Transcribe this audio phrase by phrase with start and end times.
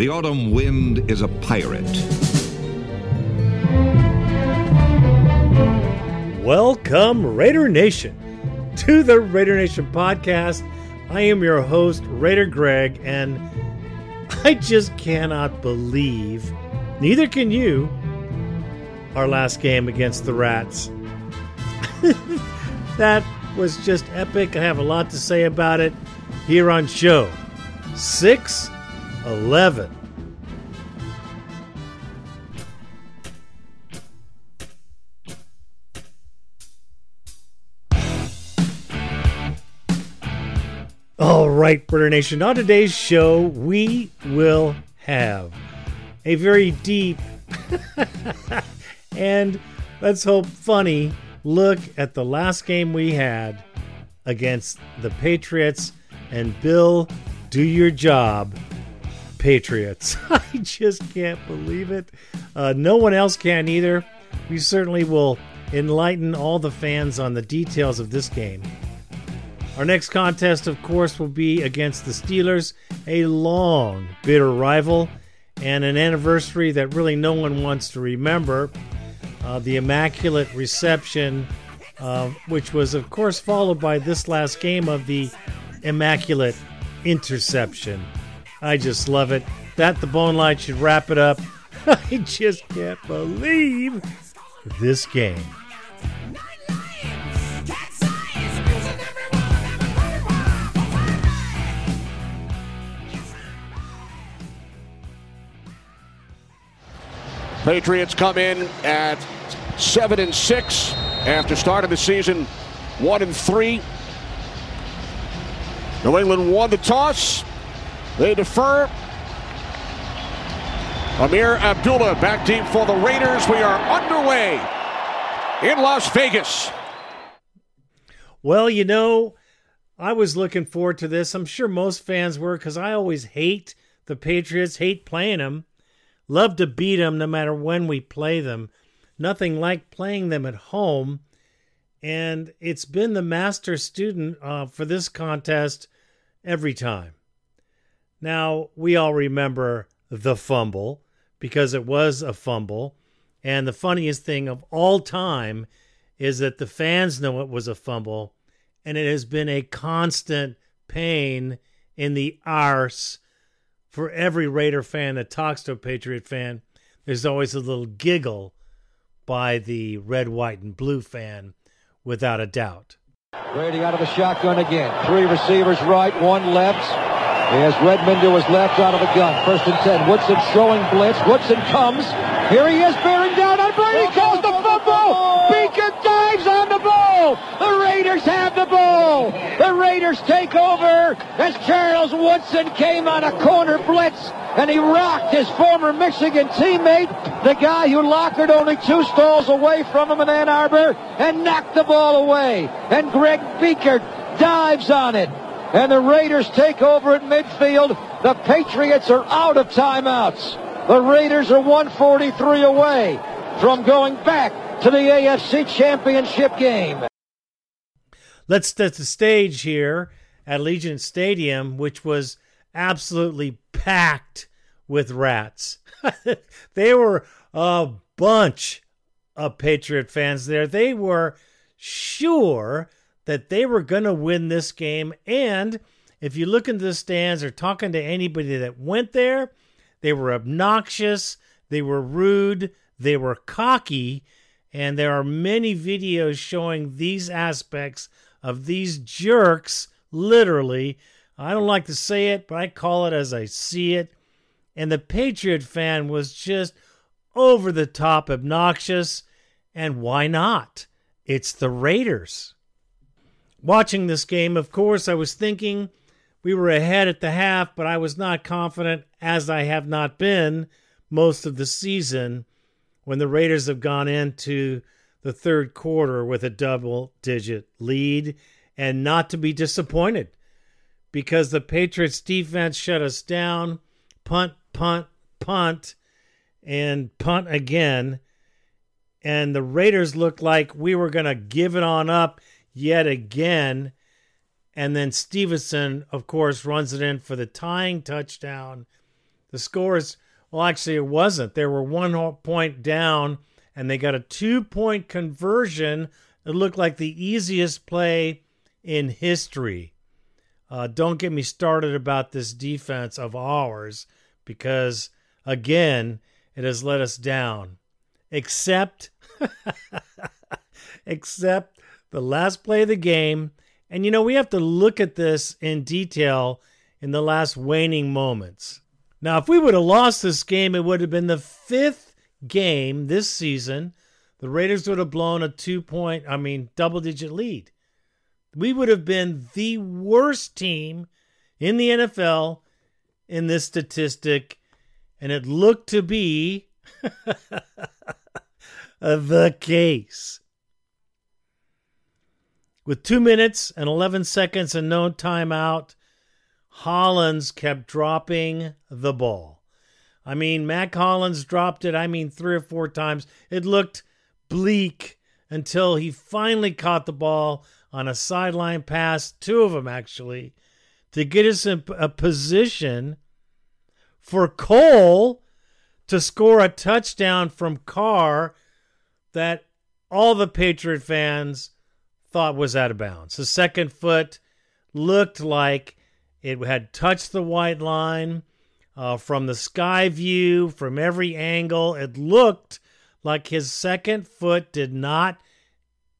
[0.00, 1.84] The autumn wind is a pirate.
[6.42, 10.66] Welcome, Raider Nation, to the Raider Nation podcast.
[11.10, 13.38] I am your host, Raider Greg, and
[14.42, 16.50] I just cannot believe,
[17.02, 17.86] neither can you,
[19.14, 20.90] our last game against the Rats.
[22.96, 23.22] that
[23.54, 24.56] was just epic.
[24.56, 25.92] I have a lot to say about it
[26.46, 27.30] here on show
[29.24, 29.96] 611.
[41.18, 42.40] All right, Brother Nation.
[42.40, 44.74] On today's show, we will
[45.04, 45.52] have
[46.24, 47.18] a very deep
[49.16, 49.60] and
[50.00, 51.12] let's hope funny
[51.44, 53.62] look at the last game we had
[54.24, 55.92] against the Patriots
[56.30, 57.08] and Bill,
[57.50, 58.54] do your job,
[59.40, 60.16] Patriots.
[60.30, 62.10] I just can't believe it.
[62.54, 64.04] Uh, no one else can either.
[64.48, 65.38] We certainly will
[65.72, 68.62] enlighten all the fans on the details of this game.
[69.78, 72.74] Our next contest, of course, will be against the Steelers,
[73.06, 75.08] a long, bitter rival,
[75.62, 78.70] and an anniversary that really no one wants to remember.
[79.42, 81.46] Uh, the Immaculate Reception,
[81.98, 85.30] uh, which was, of course, followed by this last game of the
[85.82, 86.56] Immaculate
[87.06, 88.04] Interception.
[88.62, 89.42] I just love it.
[89.76, 91.40] That, the bone line, should wrap it up.
[91.86, 94.02] I just can't believe
[94.80, 95.42] this game.
[107.64, 109.18] Patriots come in at
[109.76, 110.94] seven and six
[111.26, 112.46] after start of the season,
[112.98, 113.80] one and three.
[116.02, 117.44] New England won the toss.
[118.20, 118.86] They defer.
[121.16, 123.48] Ameer Abdullah back deep for the Raiders.
[123.48, 124.56] We are underway
[125.62, 126.70] in Las Vegas.
[128.42, 129.36] Well, you know,
[129.98, 131.34] I was looking forward to this.
[131.34, 133.74] I'm sure most fans were because I always hate
[134.04, 135.64] the Patriots, hate playing them.
[136.28, 138.68] Love to beat them no matter when we play them.
[139.18, 141.20] Nothing like playing them at home.
[142.02, 145.88] And it's been the master student uh, for this contest
[146.44, 147.14] every time.
[148.20, 151.02] Now, we all remember the fumble
[151.38, 152.96] because it was a fumble.
[153.42, 155.66] And the funniest thing of all time
[156.18, 158.34] is that the fans know it was a fumble.
[158.84, 160.56] And it has been a constant
[160.88, 161.58] pain
[161.96, 163.18] in the arse
[163.90, 166.62] for every Raider fan that talks to a Patriot fan,
[167.04, 168.54] there's always a little giggle
[169.26, 171.54] by the red, white, and blue fan,
[172.04, 172.96] without a doubt.
[173.52, 175.06] Brady out of the shotgun again.
[175.06, 177.09] Three receivers right, one left.
[177.50, 179.34] Has Redmond to his left out of the gun.
[179.44, 180.08] First and ten.
[180.08, 181.18] Woodson showing blitz.
[181.26, 182.06] Woodson comes.
[182.46, 184.06] Here he is bearing down on Brady.
[184.14, 185.50] Calls the football.
[185.50, 187.34] Biekert dives on the ball.
[187.58, 189.32] The Raiders have the ball.
[189.32, 195.34] The Raiders take over as Charles Woodson came on a corner blitz and he rocked
[195.34, 197.08] his former Michigan teammate,
[197.42, 201.74] the guy who lockered only two stalls away from him in Ann Arbor, and knocked
[201.74, 202.68] the ball away.
[202.90, 205.30] And Greg Biekert dives on it.
[205.72, 207.88] And the Raiders take over at midfield.
[208.22, 210.88] The Patriots are out of timeouts.
[210.88, 213.20] The Raiders are 143 away
[213.60, 217.04] from going back to the AFC Championship game.
[218.48, 220.10] Let's set the stage here
[220.44, 222.36] at Allegiant Stadium, which was
[222.74, 224.48] absolutely packed
[224.88, 225.78] with rats.
[226.74, 228.82] they were a bunch
[229.36, 230.66] of Patriot fans there.
[230.66, 231.36] They were
[231.76, 232.90] sure
[233.30, 235.14] that they were going to win this game.
[235.24, 235.78] And
[236.20, 239.52] if you look into the stands or talking to anybody that went there,
[240.00, 241.36] they were obnoxious,
[241.68, 244.24] they were rude, they were cocky.
[244.72, 248.08] And there are many videos showing these aspects
[248.42, 250.98] of these jerks, literally.
[251.38, 254.12] I don't like to say it, but I call it as I see it.
[254.74, 256.74] And the Patriot fan was just
[257.36, 259.22] over the top obnoxious.
[259.72, 260.86] And why not?
[261.24, 262.54] It's the Raiders.
[263.62, 265.90] Watching this game, of course, I was thinking
[266.42, 270.18] we were ahead at the half, but I was not confident, as I have not
[270.18, 270.66] been
[271.10, 272.46] most of the season
[273.04, 274.80] when the Raiders have gone into
[275.22, 278.36] the third quarter with a double digit lead
[278.76, 280.28] and not to be disappointed
[281.12, 283.80] because the Patriots defense shut us down,
[284.24, 285.06] punt, punt,
[285.40, 285.94] punt,
[286.62, 288.20] and punt again.
[289.22, 292.40] And the Raiders looked like we were going to give it on up
[292.72, 293.92] yet again.
[294.74, 298.86] And then Stevenson, of course, runs it in for the tying touchdown.
[299.50, 300.16] The score is,
[300.50, 301.54] well, actually, it wasn't.
[301.54, 303.38] They were one point down,
[303.74, 306.08] and they got a two point conversion.
[306.46, 308.42] It looked like the easiest play
[308.82, 309.94] in history.
[310.70, 314.06] Uh, don't get me started about this defense of ours
[314.44, 315.10] because,
[315.44, 316.20] again,
[316.54, 317.78] it has let us down.
[318.30, 319.10] Except,
[321.06, 321.79] except
[322.10, 323.52] the last play of the game.
[323.88, 326.60] And, you know, we have to look at this in detail
[327.00, 328.80] in the last waning moments.
[329.22, 332.14] Now, if we would have lost this game, it would have been the fifth
[332.46, 333.94] game this season.
[334.38, 337.70] The Raiders would have blown a two point, I mean, double digit lead.
[338.54, 341.06] We would have been the worst team
[341.58, 342.60] in the NFL
[343.28, 344.58] in this statistic,
[345.20, 346.68] and it looked to be
[349.00, 350.39] the case.
[352.90, 355.94] With two minutes and 11 seconds and no timeout,
[356.70, 359.62] Hollins kept dropping the ball.
[360.26, 363.28] I mean, Mack Hollins dropped it, I mean, three or four times.
[363.48, 364.02] It looked
[364.48, 370.52] bleak until he finally caught the ball on a sideline pass, two of them actually,
[371.12, 373.18] to get us in a position
[374.18, 375.44] for Cole
[376.08, 378.52] to score a touchdown from Carr
[379.32, 379.66] that
[380.10, 381.70] all the Patriot fans
[382.30, 383.36] thought was out of bounds.
[383.36, 384.38] The second foot
[384.92, 385.96] looked like
[386.42, 388.42] it had touched the white line
[388.96, 391.94] uh, from the sky view, from every angle.
[391.94, 392.80] It looked
[393.22, 395.38] like his second foot did not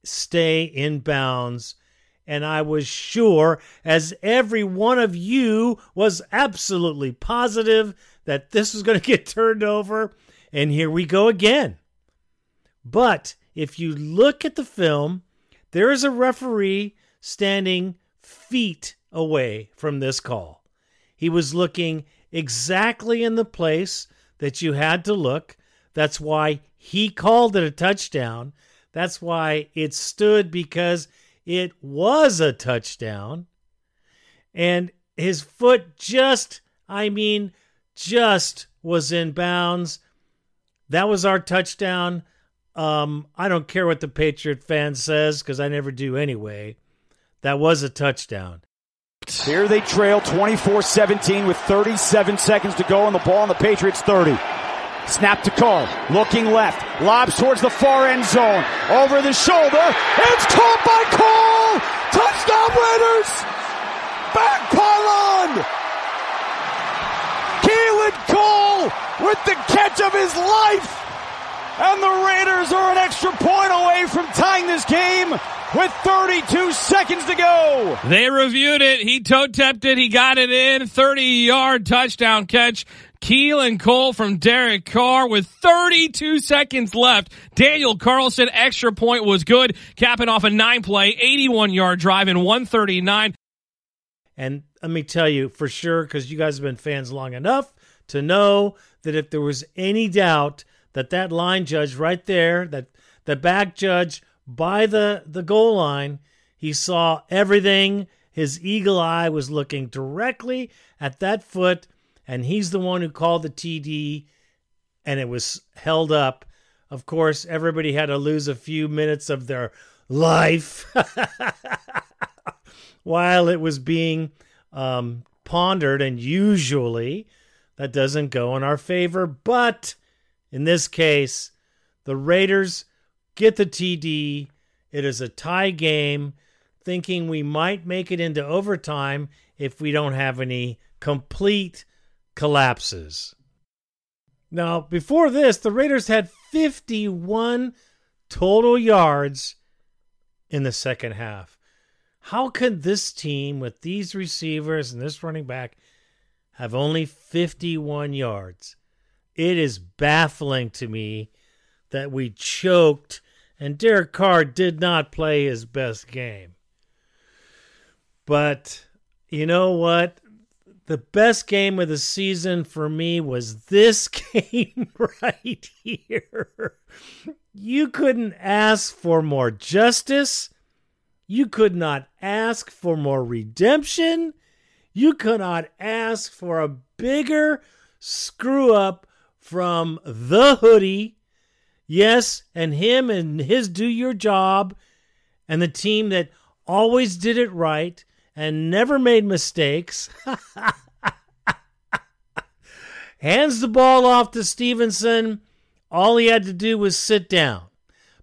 [0.04, 1.76] stay in bounds.
[2.26, 8.82] And I was sure, as every one of you was absolutely positive, that this was
[8.82, 10.14] going to get turned over.
[10.52, 11.78] And here we go again.
[12.84, 15.22] But if you look at the film,
[15.72, 20.64] there is a referee standing feet away from this call.
[21.16, 24.06] He was looking exactly in the place
[24.38, 25.56] that you had to look.
[25.94, 28.52] That's why he called it a touchdown.
[28.92, 31.08] That's why it stood because
[31.44, 33.46] it was a touchdown.
[34.54, 37.52] And his foot just, I mean,
[37.94, 39.98] just was in bounds.
[40.88, 42.22] That was our touchdown.
[42.76, 46.76] Um, I don't care what the Patriot fan says because I never do anyway.
[47.42, 48.62] That was a touchdown.
[49.28, 53.54] Here they trail 24 17 with 37 seconds to go on the ball on the
[53.54, 54.38] Patriots 30.
[55.06, 59.82] Snap to Carr, looking left, lobs towards the far end zone, over the shoulder.
[60.18, 61.80] It's caught by Cole!
[62.14, 63.30] Touchdown Raiders!
[64.34, 65.64] Back pylon!
[67.66, 71.09] Keelan Cole with the catch of his life!
[71.82, 77.24] And the Raiders are an extra point away from tying this game with 32 seconds
[77.24, 77.98] to go.
[78.04, 79.00] They reviewed it.
[79.00, 79.96] He toe tapped it.
[79.96, 80.86] He got it in.
[80.86, 82.84] 30 yard touchdown catch.
[83.22, 87.32] Keelan Cole from Derek Carr with 32 seconds left.
[87.54, 92.40] Daniel Carlson extra point was good, capping off a nine play, 81 yard drive in
[92.40, 93.34] 139.
[94.36, 97.72] And let me tell you for sure, because you guys have been fans long enough
[98.08, 102.88] to know that if there was any doubt that that line judge right there, that
[103.24, 106.18] the back judge by the, the goal line,
[106.56, 108.06] he saw everything.
[108.32, 110.70] His eagle eye was looking directly
[111.00, 111.86] at that foot,
[112.26, 114.26] and he's the one who called the TD,
[115.04, 116.44] and it was held up.
[116.90, 119.72] Of course, everybody had to lose a few minutes of their
[120.08, 120.92] life
[123.02, 124.32] while it was being
[124.72, 127.26] um, pondered, and usually
[127.76, 129.26] that doesn't go in our favor.
[129.26, 129.94] But
[130.50, 131.52] in this case,
[132.04, 132.84] the Raiders
[133.34, 134.48] get the TD.
[134.92, 136.34] It is a tie game,
[136.84, 139.28] thinking we might make it into overtime
[139.58, 141.84] if we don't have any complete
[142.34, 143.34] collapses.
[144.50, 147.74] Now, before this, the Raiders had 51
[148.28, 149.56] total yards
[150.48, 151.56] in the second half.
[152.24, 155.76] How could this team, with these receivers and this running back,
[156.52, 158.76] have only 51 yards?
[159.40, 161.30] It is baffling to me
[161.92, 163.22] that we choked
[163.58, 166.56] and Derek Carr did not play his best game.
[168.26, 168.84] But
[169.30, 170.20] you know what?
[170.84, 174.90] The best game of the season for me was this game
[175.22, 176.74] right here.
[177.54, 180.50] You couldn't ask for more justice.
[181.26, 184.34] You could not ask for more redemption.
[184.92, 187.62] You could not ask for a bigger
[188.00, 189.06] screw up
[189.40, 191.16] from the hoodie
[191.92, 194.76] Yes, and him and his do your job
[195.48, 196.30] and the team that
[196.64, 198.04] always did it right
[198.36, 200.08] and never made mistakes.
[203.18, 205.40] hands the ball off to Stevenson.
[205.90, 207.64] All he had to do was sit down.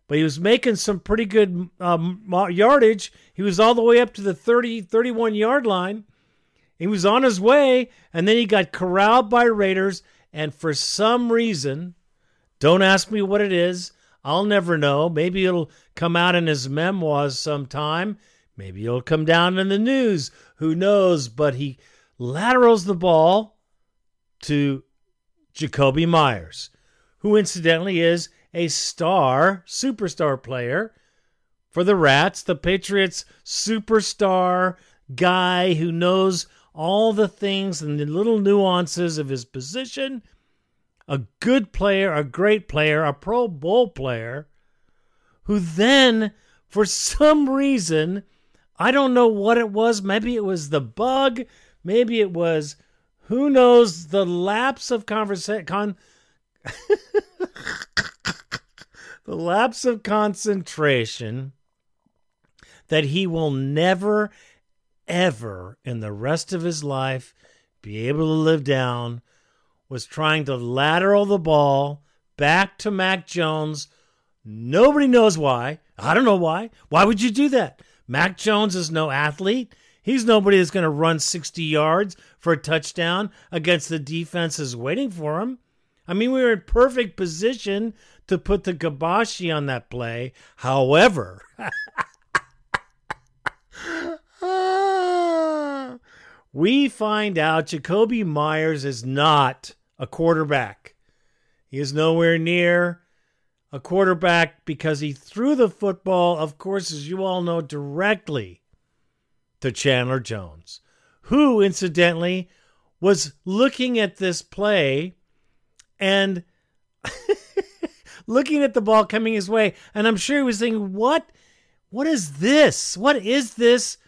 [0.07, 3.11] But he was making some pretty good um, yardage.
[3.33, 6.05] He was all the way up to the 30, 31 yard line.
[6.79, 10.03] He was on his way, and then he got corralled by Raiders.
[10.37, 11.95] And for some reason,
[12.59, 13.91] don't ask me what it is.
[14.23, 15.09] I'll never know.
[15.09, 18.19] Maybe it'll come out in his memoirs sometime.
[18.55, 20.29] Maybe it'll come down in the news.
[20.57, 21.27] Who knows?
[21.27, 21.79] But he
[22.19, 23.57] laterals the ball
[24.43, 24.83] to
[25.55, 26.69] Jakobi Meyers,
[27.21, 30.93] who incidentally is a star, superstar player
[31.71, 34.75] for the Rats, the Patriots superstar
[35.15, 36.45] guy who knows
[36.77, 40.21] all the things and the little nuances of his position.
[41.07, 44.47] A good player, a great player, a Pro Bowl player,
[45.43, 46.33] who then,
[46.67, 48.23] for some reason,
[48.77, 50.03] I don't know what it was.
[50.03, 51.41] Maybe it was the bug.
[51.83, 52.75] Maybe it was,
[53.23, 55.65] who knows, the lapse of conversation.
[55.65, 55.97] Con-
[59.25, 61.53] the lapse of concentration
[62.89, 64.29] that he will never,
[65.07, 67.33] ever in the rest of his life
[67.81, 69.21] be able to live down
[69.89, 72.03] was trying to lateral the ball
[72.35, 73.87] back to Mac Jones.
[74.43, 75.79] Nobody knows why.
[75.97, 76.69] I don't know why.
[76.89, 77.81] Why would you do that?
[78.07, 79.73] Mac Jones is no athlete.
[80.01, 85.11] He's nobody that's going to run 60 yards for a touchdown against the defenses waiting
[85.11, 85.59] for him.
[86.07, 87.93] I mean, we were in perfect position
[88.27, 90.31] to put the Gabashi on that play.
[90.57, 91.41] However,
[96.57, 100.95] we find out Jakobi Meyers is not a quarterback.
[101.67, 103.01] He is nowhere near
[103.71, 108.63] a quarterback because he threw the football, of course, as you all know, directly
[109.59, 110.81] to Chandler Jones,
[111.21, 112.49] who, incidentally,
[112.99, 115.13] was looking at this play
[115.99, 116.43] and
[118.25, 119.75] looking at the ball coming his way.
[119.93, 121.29] And I'm sure he was thinking, what?
[121.91, 122.97] What is this?
[122.97, 123.99] What is this?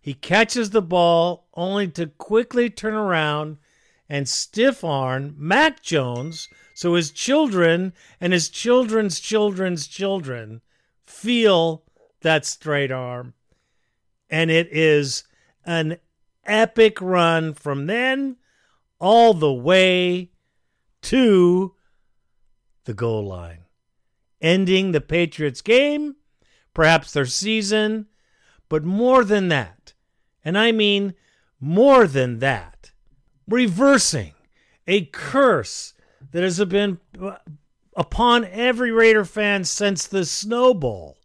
[0.00, 3.56] He catches the ball only to quickly turn around
[4.08, 10.60] and stiff arm Mac Jones so his children and his children's children's children
[11.04, 11.84] feel
[12.20, 13.34] that straight arm.
[14.28, 15.24] And it is
[15.64, 15.98] an
[16.44, 18.36] epic run from then
[19.00, 20.30] all the way
[21.02, 21.74] to
[22.84, 23.64] the goal line,
[24.40, 26.16] ending the Patriots game,
[26.74, 28.06] perhaps their season,
[28.68, 29.94] but more than that,
[30.44, 31.14] and I mean
[31.60, 32.90] more than that,
[33.48, 34.34] reversing
[34.86, 35.94] a curse
[36.32, 37.36] that has been uh,
[37.96, 41.16] upon every Raider fan since the Snow Bowl,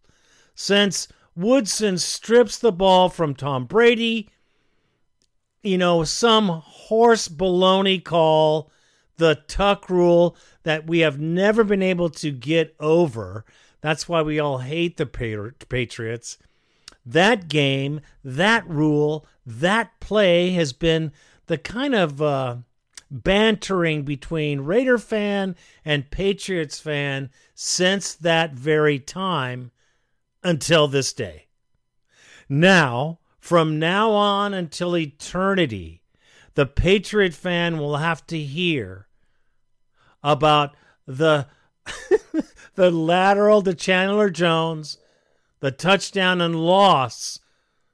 [0.55, 4.29] since Woodson strips the ball from Tom Brady,
[5.63, 8.71] you know, some horse baloney call,
[9.17, 13.45] the tuck rule that we have never been able to get over.
[13.81, 16.37] That's why we all hate the Patriots.
[17.05, 21.11] That game, that rule, that play has been
[21.47, 22.57] the kind of uh,
[23.09, 29.71] bantering between Raider fan and Patriots fan since that very time
[30.43, 31.47] until this day.
[32.47, 36.03] Now, from now on until eternity,
[36.53, 39.07] the Patriot fan will have to hear
[40.23, 40.75] about
[41.07, 41.47] the
[42.75, 44.97] the lateral to Chandler Jones,
[45.61, 47.39] the touchdown and loss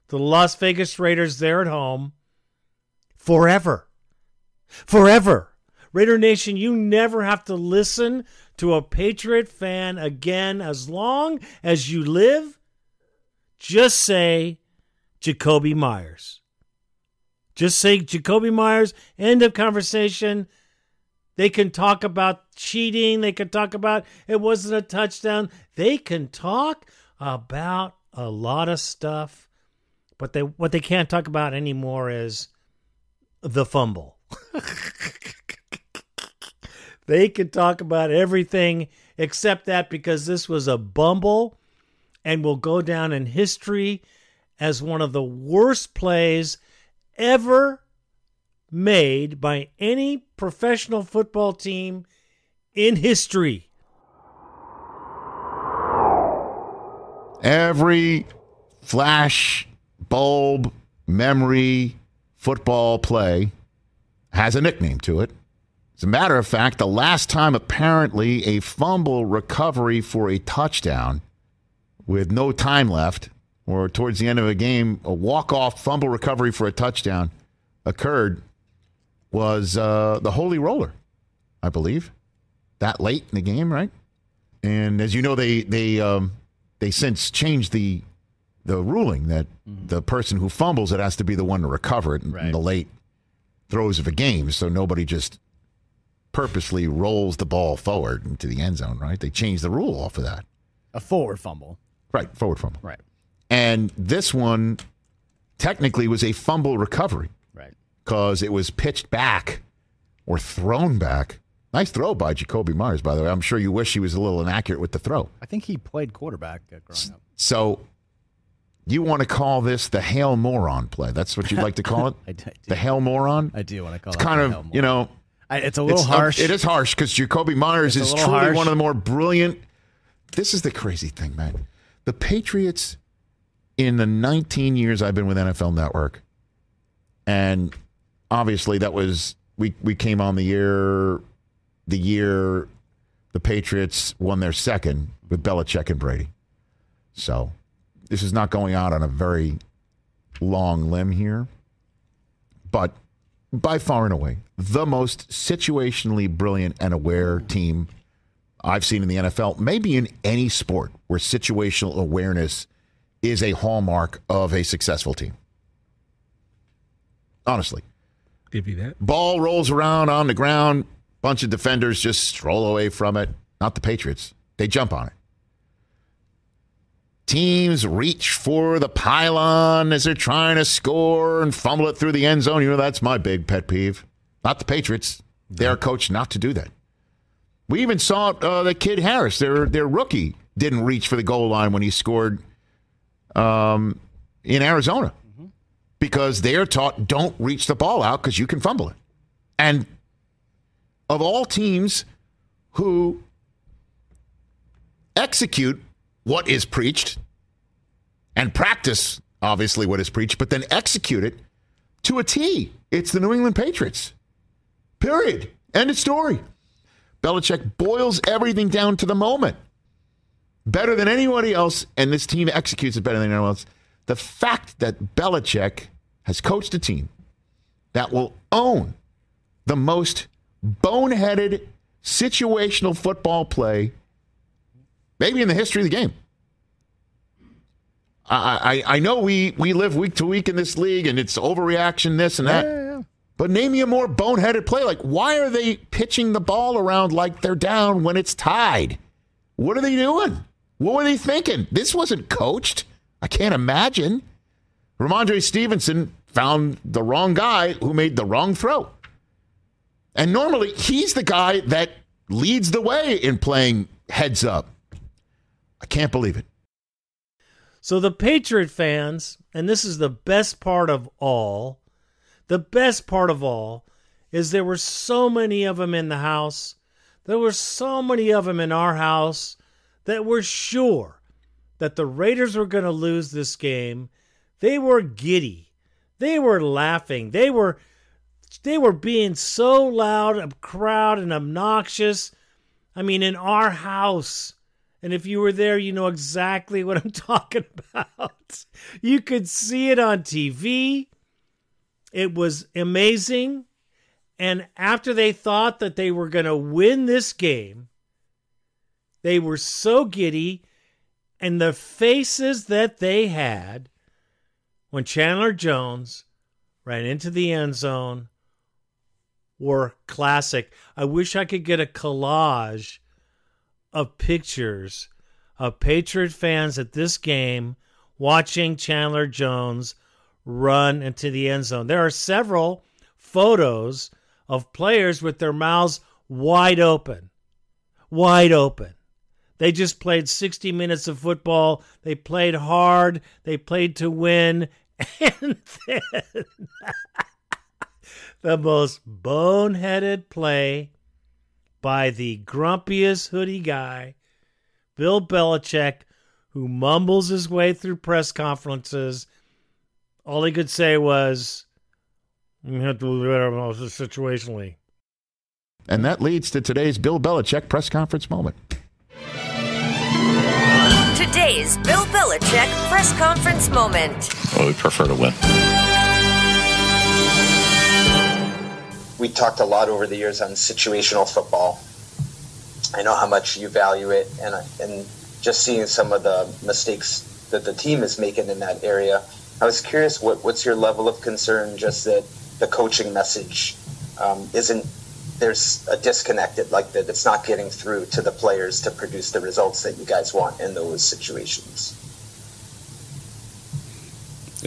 [0.08, 2.12] the Las Vegas Raiders there at home
[3.16, 3.88] forever.
[4.66, 5.54] Forever.
[5.92, 8.24] Raider Nation, you never have to listen
[8.56, 12.58] to a Patriot fan again as long as you live.
[13.58, 14.60] Just say
[15.20, 16.40] Jakobi Meyers.
[17.54, 20.46] Just say Jakobi Meyers, end of conversation.
[21.36, 23.20] They can talk about cheating.
[23.20, 25.50] They can talk about it wasn't a touchdown.
[25.74, 26.86] They can talk
[27.20, 29.48] about a lot of stuff.
[30.16, 32.48] But they what they can't talk about anymore is
[33.40, 34.18] the fumble.
[37.06, 41.58] they can talk about everything except that because this was a bumble
[42.24, 44.02] and will go down in history
[44.60, 46.58] as one of the worst plays
[47.16, 47.82] ever
[48.70, 52.04] made by any professional football team
[52.74, 53.67] in history.
[57.42, 58.26] Every
[58.82, 59.68] flash
[60.08, 60.72] bulb
[61.06, 61.96] memory
[62.36, 63.52] football play
[64.32, 65.30] has a nickname to it.
[65.96, 71.22] As a matter of fact, the last time apparently a fumble recovery for a touchdown
[72.06, 73.28] with no time left,
[73.66, 77.30] or towards the end of a game, a walk off fumble recovery for a touchdown
[77.84, 78.42] occurred
[79.30, 80.92] was uh, the Holy Roller,
[81.62, 82.10] I believe,
[82.78, 83.90] that late in the game, right?
[84.62, 86.32] And as you know, they they um,
[86.78, 88.02] they since changed the
[88.64, 89.86] the ruling that mm-hmm.
[89.86, 92.52] the person who fumbles it has to be the one to recover it in Right.
[92.52, 92.88] the late
[93.70, 95.38] throws of a game, so nobody just
[96.32, 99.18] purposely rolls the ball forward into the end zone, right?
[99.18, 100.44] They changed the rule off of that.
[100.92, 101.78] A forward fumble.
[102.12, 102.80] Right, forward fumble.
[102.82, 103.00] Right.
[103.50, 104.78] And this one
[105.56, 107.74] technically was a fumble recovery Right.
[108.04, 109.62] because it was pitched back
[110.26, 111.40] or thrown back.
[111.72, 113.28] Nice throw by Jakobi Meyers, by the way.
[113.28, 115.28] I'm sure you wish he was a little inaccurate with the throw.
[115.42, 117.20] I think he played quarterback uh, growing up.
[117.36, 117.80] So
[118.86, 121.12] you want to call this the Hail Moron play?
[121.12, 122.14] That's what you'd like to call it?
[122.26, 122.50] I do.
[122.68, 123.52] the Hail Moron?
[123.54, 125.10] I do want to call It's it It's kind of, you know,
[125.50, 126.40] I, it's a little it's, harsh.
[126.40, 128.56] it is harsh because Jakobi Meyers It's is truly harsh.
[128.56, 129.58] one of the more brilliant.
[130.32, 131.66] This is the crazy thing, man.
[132.06, 132.96] The Patriots,
[133.76, 136.22] in the 19 years I've been with NFL Network,
[137.26, 137.74] and
[138.30, 141.20] obviously that was we we came on the year,
[141.88, 142.68] the year
[143.32, 146.28] the Patriots won their second with Belichick and Brady.
[147.14, 147.52] So
[148.08, 149.58] this is not going out on a very
[150.40, 151.48] long limb here,
[152.70, 152.94] but
[153.52, 157.88] by far and away the most situationally brilliant and aware team
[158.62, 162.66] I've seen in the NFL, maybe in any sport where situational awareness
[163.22, 165.34] is a hallmark of a successful team.
[167.46, 167.82] Honestly,
[168.50, 168.98] Give you that.
[168.98, 170.84] ball rolls around on the ground,
[171.20, 173.30] bunch of defenders just stroll away from it.
[173.60, 174.34] Not the Patriots.
[174.56, 175.12] They jump on it.
[177.26, 182.24] Teams reach for the pylon as they're trying to score and fumble it through the
[182.24, 182.62] end zone.
[182.62, 184.06] You know, that's my big pet peeve.
[184.44, 185.22] Not the Patriots.
[185.50, 186.68] They're coached not to do that.
[187.68, 191.48] We even saw uh, the kid Harris, their their rookie, didn't reach for the goal
[191.48, 192.42] line when he scored
[193.36, 194.00] um,
[194.42, 195.12] in Arizona
[195.98, 198.96] because they are taught don't reach the ball out because you can fumble it.
[199.58, 199.86] And
[201.08, 202.04] of all teams
[202.72, 203.22] who
[205.16, 205.80] execute
[206.24, 207.18] what is preached
[208.36, 211.34] and practice, obviously, what is preached, but then execute it
[212.02, 214.12] to a T, it's the New England Patriots.
[215.00, 215.50] Period.
[215.74, 216.40] End of story.
[217.22, 219.56] Belichick boils everything down to the moment.
[220.66, 223.66] Better than anybody else, and this team executes it better than anyone else.
[224.06, 225.88] The fact that Belichick
[226.22, 227.08] has coached a team
[227.94, 228.94] that will own
[229.66, 230.28] the most
[230.64, 231.66] boneheaded
[232.02, 233.92] situational football play,
[235.18, 236.12] maybe in the history of the game.
[238.30, 241.38] I, I, I know we, we live week to week in this league and it's
[241.38, 243.04] overreaction, this and that.
[243.38, 244.82] But name me a more boneheaded play.
[244.82, 248.98] Like, why are they pitching the ball around like they're down when it's tied?
[249.56, 250.44] What are they doing?
[250.78, 251.66] What were they thinking?
[251.70, 252.84] This wasn't coached.
[253.22, 254.22] I can't imagine.
[255.00, 258.90] Rhamondre Stevenson found the wrong guy who made the wrong throw.
[260.18, 261.90] And normally he's the guy that
[262.28, 264.68] leads the way in playing heads up.
[265.80, 266.44] I can't believe it.
[267.80, 271.78] So the Patriot fans, and this is the best part of all,
[272.48, 273.86] the best part of all
[274.32, 276.74] is there were so many of them in the house.
[277.24, 279.56] There were so many of them in our house
[280.04, 281.22] that were sure
[281.78, 284.08] that the Raiders were going to lose this game.
[284.58, 285.70] They were giddy.
[286.18, 287.30] They were laughing.
[287.30, 287.78] They were
[288.62, 292.32] they were being so loud, a crowd and obnoxious.
[292.94, 294.54] I mean, in our house.
[295.02, 298.64] And if you were there, you know exactly what I'm talking about.
[299.00, 301.06] You could see it on TV.
[302.12, 303.66] It was amazing.
[304.38, 307.88] And after they thought that they were going to win this game,
[309.22, 310.62] they were so giddy.
[311.40, 313.88] And the faces that they had
[314.90, 316.24] when Chandler Jones
[316.84, 318.28] ran into the end zone
[319.58, 320.72] were classic.
[320.96, 322.98] I wish I could get a collage
[323.92, 325.08] of pictures
[325.58, 327.76] of Patriot fans at this game
[328.18, 329.94] watching Chandler Jones
[330.44, 331.86] run into the end zone.
[331.86, 332.84] There are several
[333.16, 334.10] photos
[334.48, 337.30] of players with their mouths wide open.
[338.10, 338.94] Wide open.
[339.58, 341.82] They just played 60 minutes of football.
[342.02, 343.20] They played hard.
[343.42, 344.68] They played to win.
[345.20, 346.44] And then
[348.40, 350.90] the most boneheaded play
[351.80, 354.14] by the grumpiest hoodie guy,
[354.96, 356.00] Bill Belichick,
[356.50, 359.26] who mumbles his way through press conferences.
[360.24, 361.66] All he could say was,
[362.64, 364.74] "You have to do better situationally."
[365.88, 368.56] And that leads to today's Bill Belichick press conference moment.
[371.16, 374.34] Today's Bill Belichick press conference moment.
[374.56, 375.32] Well, we prefer to win.
[379.18, 381.80] We talked a lot over the years on situational football.
[382.94, 385.06] I know how much you value it, and and
[385.40, 389.22] just seeing some of the mistakes that the team is making in that area,
[389.60, 391.76] I was curious what what's your level of concern?
[391.76, 392.24] Just that
[392.58, 393.76] the coaching message
[394.20, 394.86] um, isn't
[395.38, 399.40] there's a disconnect, like that it's not getting through to the players to produce the
[399.40, 401.96] results that you guys want in those situations.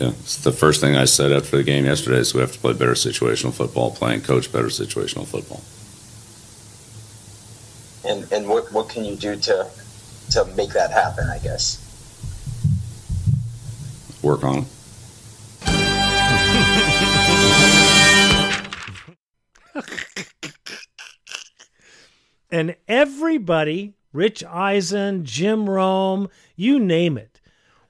[0.01, 2.57] Yeah, it's the first thing I said after the game yesterday is we have to
[2.57, 5.61] play better situational football, play and coach better situational football.
[8.03, 9.67] And and what what can you do to
[10.31, 11.29] to make that happen?
[11.29, 11.77] I guess
[14.23, 14.65] work on
[22.51, 27.30] and everybody, Rich Eisen, Jim Rome, you name it.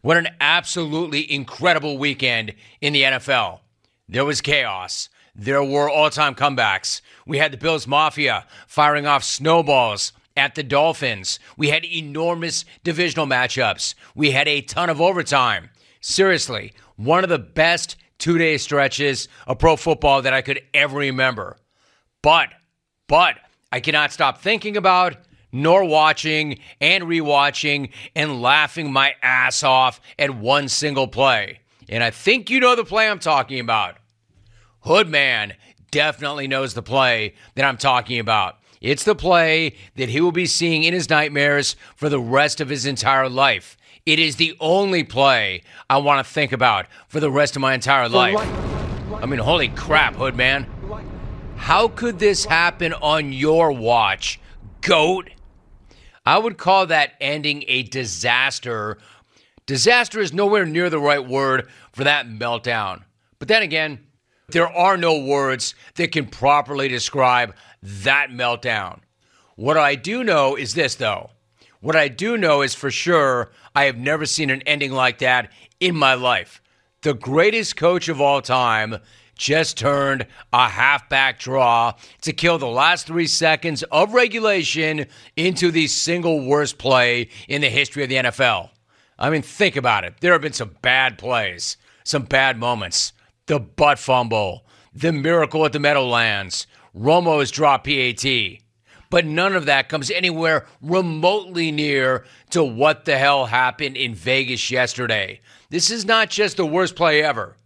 [0.02, 3.60] What an absolutely incredible weekend in the NFL.
[4.10, 5.10] There was chaos.
[5.36, 7.02] There were all time comebacks.
[7.26, 11.40] We had the Bills Mafia firing off snowballs at the Dolphins.
[11.56, 13.94] We had enormous divisional matchups.
[14.16, 15.70] We had a ton of overtime.
[16.02, 20.98] Seriously, one of the best two day stretches of pro football that I could ever
[20.98, 21.58] remember.
[22.24, 22.50] But,
[23.08, 23.38] but,
[23.72, 25.16] I cannot stop thinking about
[25.52, 31.60] nor watching and rewatching and laughing my ass off at one single play.
[31.90, 33.98] And I think you know the play I'm talking about.
[34.86, 35.54] Hoodman
[35.92, 38.58] definitely knows the play that I'm talking about.
[38.80, 42.70] It's the play that he will be seeing in his nightmares for the rest of
[42.70, 43.78] his entire life.
[44.06, 47.76] It is the only play I want to think about for the rest of my
[47.76, 48.40] entire life.
[49.22, 50.66] I mean, holy crap, Hoodman.
[51.58, 54.40] How could this happen on your watch,
[54.82, 55.30] goat?
[56.26, 58.98] I would call that ending a disaster.
[59.66, 63.04] Disaster is nowhere near the right word for that meltdown.
[63.40, 64.00] But then again,
[64.50, 69.00] there are no words that can properly describe that meltdown.
[69.56, 71.32] What I do know is this, though.
[71.80, 75.52] What I do know is for sure I have never seen an ending like that
[75.80, 76.62] in my life.
[77.02, 78.98] The greatest coach of all time
[79.36, 85.88] just turned a halfback draw to kill the last three seconds of regulation into the
[85.88, 88.70] single worst play in the history of the NFL.
[89.18, 90.16] I mean, think about it.
[90.20, 93.14] There have been some bad plays, some bad moments.
[93.46, 98.26] The butt fumble, the miracle at the Meadowlands, Romo's drop PAT.
[99.10, 104.72] But none of that comes anywhere remotely near to what the hell happened in Vegas
[104.72, 105.42] yesterday.
[105.70, 107.58] This is not just the worst play ever.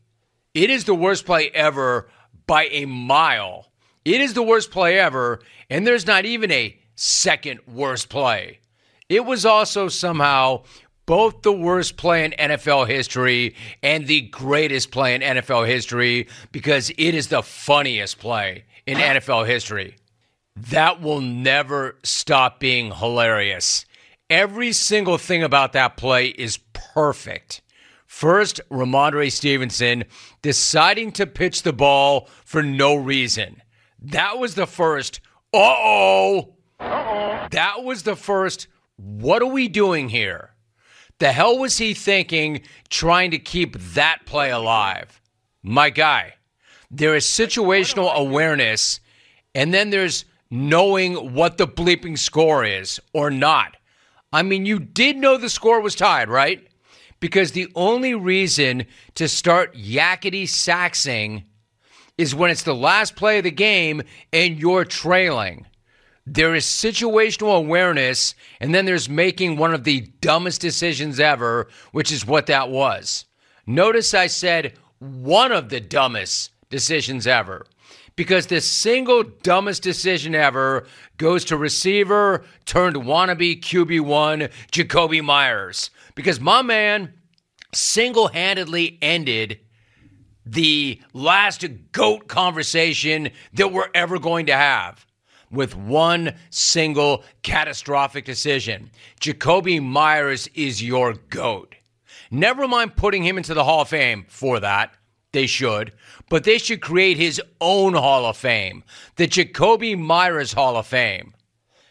[0.55, 2.09] It is the worst play ever
[2.47, 3.67] by a mile.
[4.05, 8.59] It is the worst play ever, and there's not even a second worst play.
[9.09, 10.63] It was also somehow
[11.05, 16.89] both the worst play in NFL history and the greatest play in NFL history because
[16.91, 19.97] it is the funniest play in NFL history.
[20.55, 23.85] That will never stop being hilarious.
[24.29, 27.61] Every single thing about that play is perfect.
[28.15, 30.06] First, Rhamondre Stevenson
[30.41, 33.62] deciding to pitch the ball for no reason.
[33.99, 35.19] That was the first,
[35.54, 36.54] uh oh.
[36.80, 40.51] That was the first, what are we doing here?
[41.19, 45.19] The hell was he thinking trying to keep that play alive?
[45.62, 46.36] My guy,
[46.89, 49.01] there is situational awareness,
[49.54, 53.75] and then there's knowing what the bleeping score is or not.
[54.32, 56.65] I mean, you did know the score was tied, right?
[57.19, 61.43] Because the only reason to start yakety saxing
[62.17, 64.01] is when it's the last play of the game
[64.32, 65.65] and you're trailing.
[66.28, 72.12] There is situational awareness, and then there's making one of the dumbest decisions ever, which
[72.12, 73.25] is what that was.
[73.67, 77.65] Notice I said one of the dumbest decisions ever
[78.15, 80.86] because the single dumbest decision ever
[81.17, 87.13] goes to receiver turned wannabe QB1 Jakobi Meyers because my man
[87.73, 89.60] single handedly ended
[90.45, 95.06] the last GOAT conversation that we're ever going to have
[95.51, 98.91] with one single catastrophic decision.
[99.19, 101.75] Jakobi Meyers is your GOAT.
[102.32, 104.93] Never mind putting him into the Hall of Fame for that.
[105.32, 105.93] They should.
[106.29, 108.83] But they should create his own Hall of Fame,
[109.15, 111.33] the Jakobi Meyers Hall of Fame.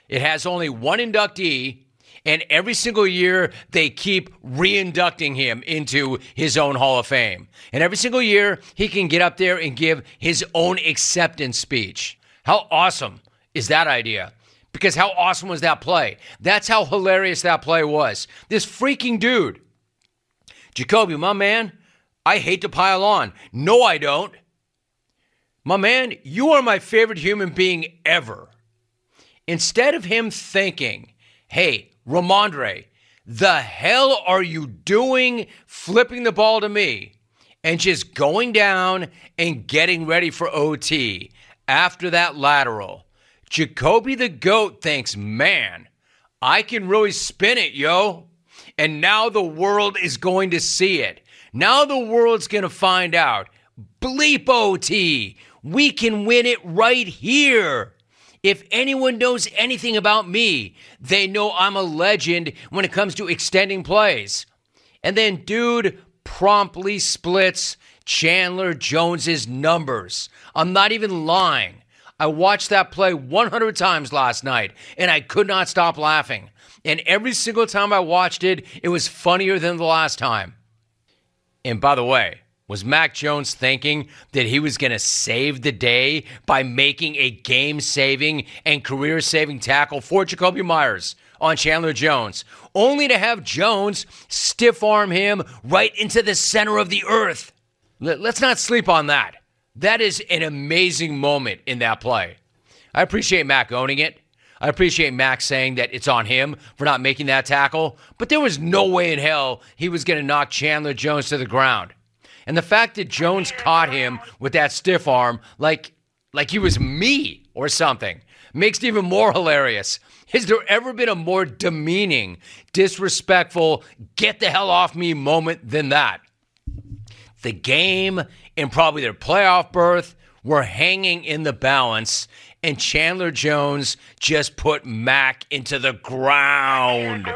[0.09, 1.85] It has only one inductee,
[2.27, 7.49] and every single year, they keep reinducting him into his own Hall of Fame.
[7.73, 12.19] And every single year, he can get up there and give his own acceptance speech.
[12.45, 13.21] How awesome
[13.55, 14.33] is that idea?
[14.73, 16.17] Because how awesome was that play?
[16.41, 18.27] That's how hilarious that play was.
[18.49, 19.61] This freaking dude,
[20.75, 21.73] Jacoby, my man,
[22.27, 23.33] I hate to pile on.
[23.53, 24.35] No, I don't.
[25.65, 28.51] My man, you are my favorite human being ever.
[29.47, 31.13] Instead of him thinking,
[31.49, 32.87] hey, Rhamondre,
[33.27, 37.21] the hell are you doing flipping the ball to me?
[37.63, 39.09] And just going down
[39.39, 41.31] and getting ready for OT
[41.67, 43.07] after that lateral.
[43.51, 45.89] Jakobi the GOAT thinks, man,
[46.43, 48.29] I can really spin it, yo.
[48.77, 51.24] And now the world is going to see it.
[51.55, 53.49] Now the world's going to find out.
[54.01, 55.39] Bleep OT.
[55.63, 57.95] We can win it right here.
[58.43, 63.29] If anyone knows anything about me, they know I'm a legend when it comes to
[63.29, 64.45] extending plays.
[65.03, 70.29] And then, dude promptly splits Chandler Jones's numbers.
[70.55, 71.83] I'm not even lying.
[72.19, 76.51] I watched that play 100 times last night and I could not stop laughing.
[76.85, 80.55] And every single time I watched it, it was funnier than the last time.
[81.65, 85.73] And by the way, was Mac Jones thinking that he was going to save the
[85.73, 91.93] day by making a game saving and career saving tackle for Jakobi Meyers on Chandler
[91.93, 97.53] Jones, only to have Jones stiff arm him right into the center of the earth?
[98.01, 99.37] Let's not sleep on that.
[99.77, 102.37] That is an amazing moment in that play.
[102.95, 104.21] I appreciate Mac owning it.
[104.61, 108.41] I appreciate Max saying that it's on him for not making that tackle, but there
[108.41, 111.93] was no way in hell he was going to knock Chandler Jones to the ground.
[112.47, 115.93] And the fact that Jones caught him with that stiff arm like
[116.33, 118.21] like he was me or something
[118.53, 120.01] makes it even more hilarious.
[120.33, 122.39] Has there ever been a more demeaning,
[122.73, 123.85] disrespectful,
[124.17, 126.21] get the hell off me moment than that?
[127.43, 128.23] The game
[128.57, 132.29] and probably their playoff berth were hanging in the balance,
[132.65, 137.31] and Chandler Jones just put Mac into the ground.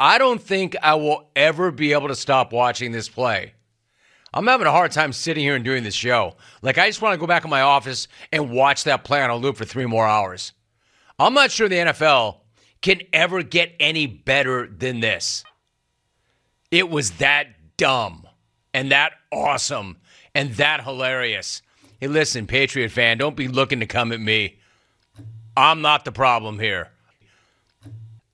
[0.00, 3.54] I don't think I will ever be able to stop watching this play.
[4.34, 6.34] I'm having a hard time sitting here and doing this show.
[6.60, 9.30] Like, I just want to go back in my office and watch that play on
[9.30, 10.52] a loop for three more hours.
[11.20, 12.38] I'm not sure the NFL
[12.82, 15.44] can ever get any better than this.
[16.72, 18.26] It was that dumb
[18.74, 19.98] and that awesome
[20.34, 21.62] and that hilarious.
[22.00, 24.58] Hey, listen, Patriot fan, don't be looking to come at me.
[25.56, 26.90] I'm not the problem here.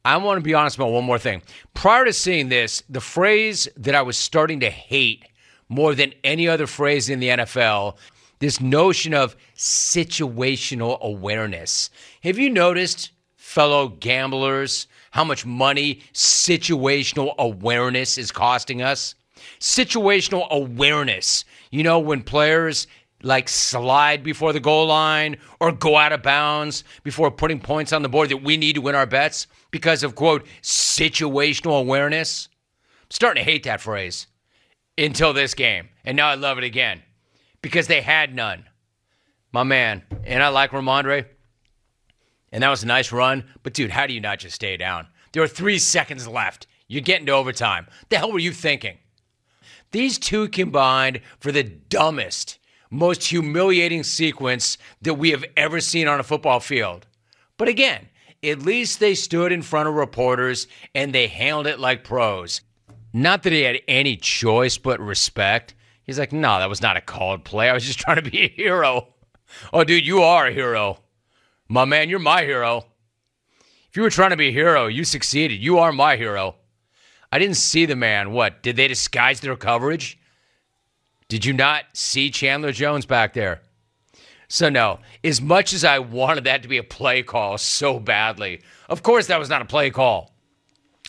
[0.05, 1.41] I want to be honest about one more thing.
[1.73, 5.25] Prior to seeing this, the phrase that I was starting to hate
[5.71, 7.97] more than any other phrase in the NFL,
[8.39, 11.89] this notion of situational awareness.
[12.23, 19.15] Have you noticed, fellow gamblers, how much money situational awareness is costing us?
[19.59, 21.47] Situational awareness.
[21.71, 22.87] You know, when players
[23.25, 28.03] like slide before the goal line or go out of bounds before putting points on
[28.03, 32.49] the board that we need to win our bets because of quote situational awareness.
[33.03, 34.27] I'm starting to hate that phrase
[34.99, 35.89] until this game.
[36.05, 37.03] And now I love it again
[37.63, 38.65] because they had none.
[39.53, 40.03] My man.
[40.25, 41.27] And I like Rhamondre.
[42.53, 43.45] And that was a nice run.
[43.63, 45.07] But dude, how do you not just stay down?
[45.33, 46.67] There are three seconds left.
[46.87, 47.87] You're getting to overtime.
[48.09, 48.99] The hell were you thinking?
[49.91, 52.59] These two combined for the dumbest
[52.95, 57.07] most humiliating sequence that we have ever seen on a football field.
[57.57, 58.09] But again,
[58.43, 62.61] at least they stood in front of reporters and they handled it like pros.
[63.13, 65.75] Not that he had any choice but respect.
[66.05, 67.69] He's like, no, that was not a called play.
[67.69, 69.09] I was just trying to be a hero.
[69.73, 70.99] Oh, dude, you are a hero.
[71.69, 72.85] My man, you're my hero.
[73.89, 75.61] If you were trying to be a hero, you succeeded.
[75.61, 76.57] You are my hero.
[77.33, 78.33] I didn't see the man.
[78.33, 78.63] What?
[78.63, 80.19] Did they disguise their coverage?
[81.35, 83.61] Did you not see Chandler Jones back there?
[84.47, 88.63] So, no, as much as I wanted that to be a play call so badly,
[88.89, 90.33] of course that was not a play call.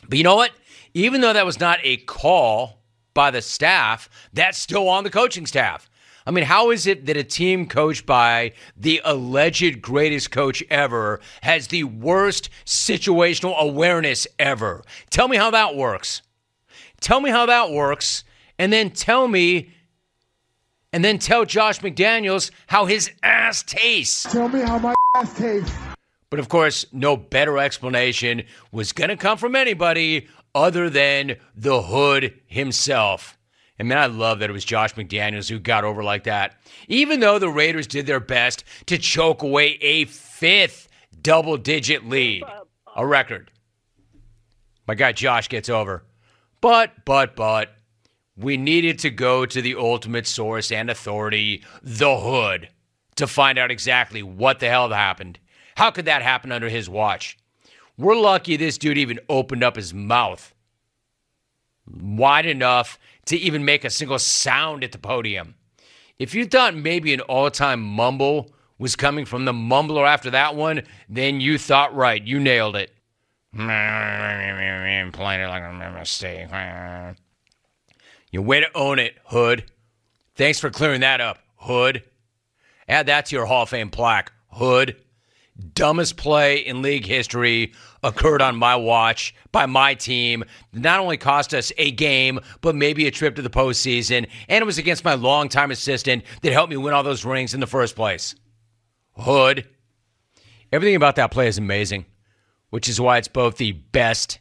[0.10, 0.50] But you know what?
[0.96, 2.82] Even though that was not a call
[3.14, 5.88] by the staff, that's still on the coaching staff.
[6.26, 11.22] I mean, how is it that a team coached by the alleged greatest coach ever
[11.44, 14.82] has the worst situational awareness ever?
[15.12, 16.24] Tell me how that works.
[17.00, 18.24] Tell me how that works,
[18.58, 19.70] and then tell me
[20.96, 24.32] and then tell Josh McDaniels how his ass tastes.
[24.32, 25.76] Tell me how my ass tastes.
[26.30, 31.82] But of course, no better explanation was going to come from anybody other than the
[31.82, 33.38] hood himself.
[33.78, 36.56] And man, I love that it was Josh McDaniels who got over like that.
[36.88, 40.88] Even though the Raiders did their best to choke away a fifth
[41.22, 42.44] double digit lead,
[42.96, 43.52] a record.
[44.88, 46.06] My guy Josh gets over.
[46.62, 47.75] But, but, but,
[48.38, 52.70] we needed to go to the ultimate source and authority, the hood,
[53.16, 55.40] to find out exactly what the hell happened.
[55.76, 57.38] How could that happen under his watch?
[57.98, 60.54] We're lucky this dude even opened up his mouth
[61.88, 65.56] wide enough to even make a single sound at the podium.
[66.18, 70.56] If you thought maybe an all time mumble was coming from the mumbler after that
[70.56, 72.22] one, then you thought right.
[72.22, 72.92] You nailed it.
[75.14, 76.50] Playing it like a mistake.
[78.36, 79.64] You way to own it, Hood.
[80.36, 82.04] Thanks for clearing that up, Hood.
[82.86, 84.98] Add that to your Hall of Fame plaque, Hood.
[85.74, 87.72] Dumbest play in league history
[88.04, 90.44] occurred on my watch by my team.
[90.74, 94.28] Not only cost us a game, but maybe a trip to the postseason.
[94.50, 97.62] And it was against my longtime assistant that helped me win all those rings in
[97.62, 98.36] the first place.
[99.14, 99.66] Hood.
[100.74, 102.06] Everything about that play is amazing,
[102.70, 104.40] which is why it's both the best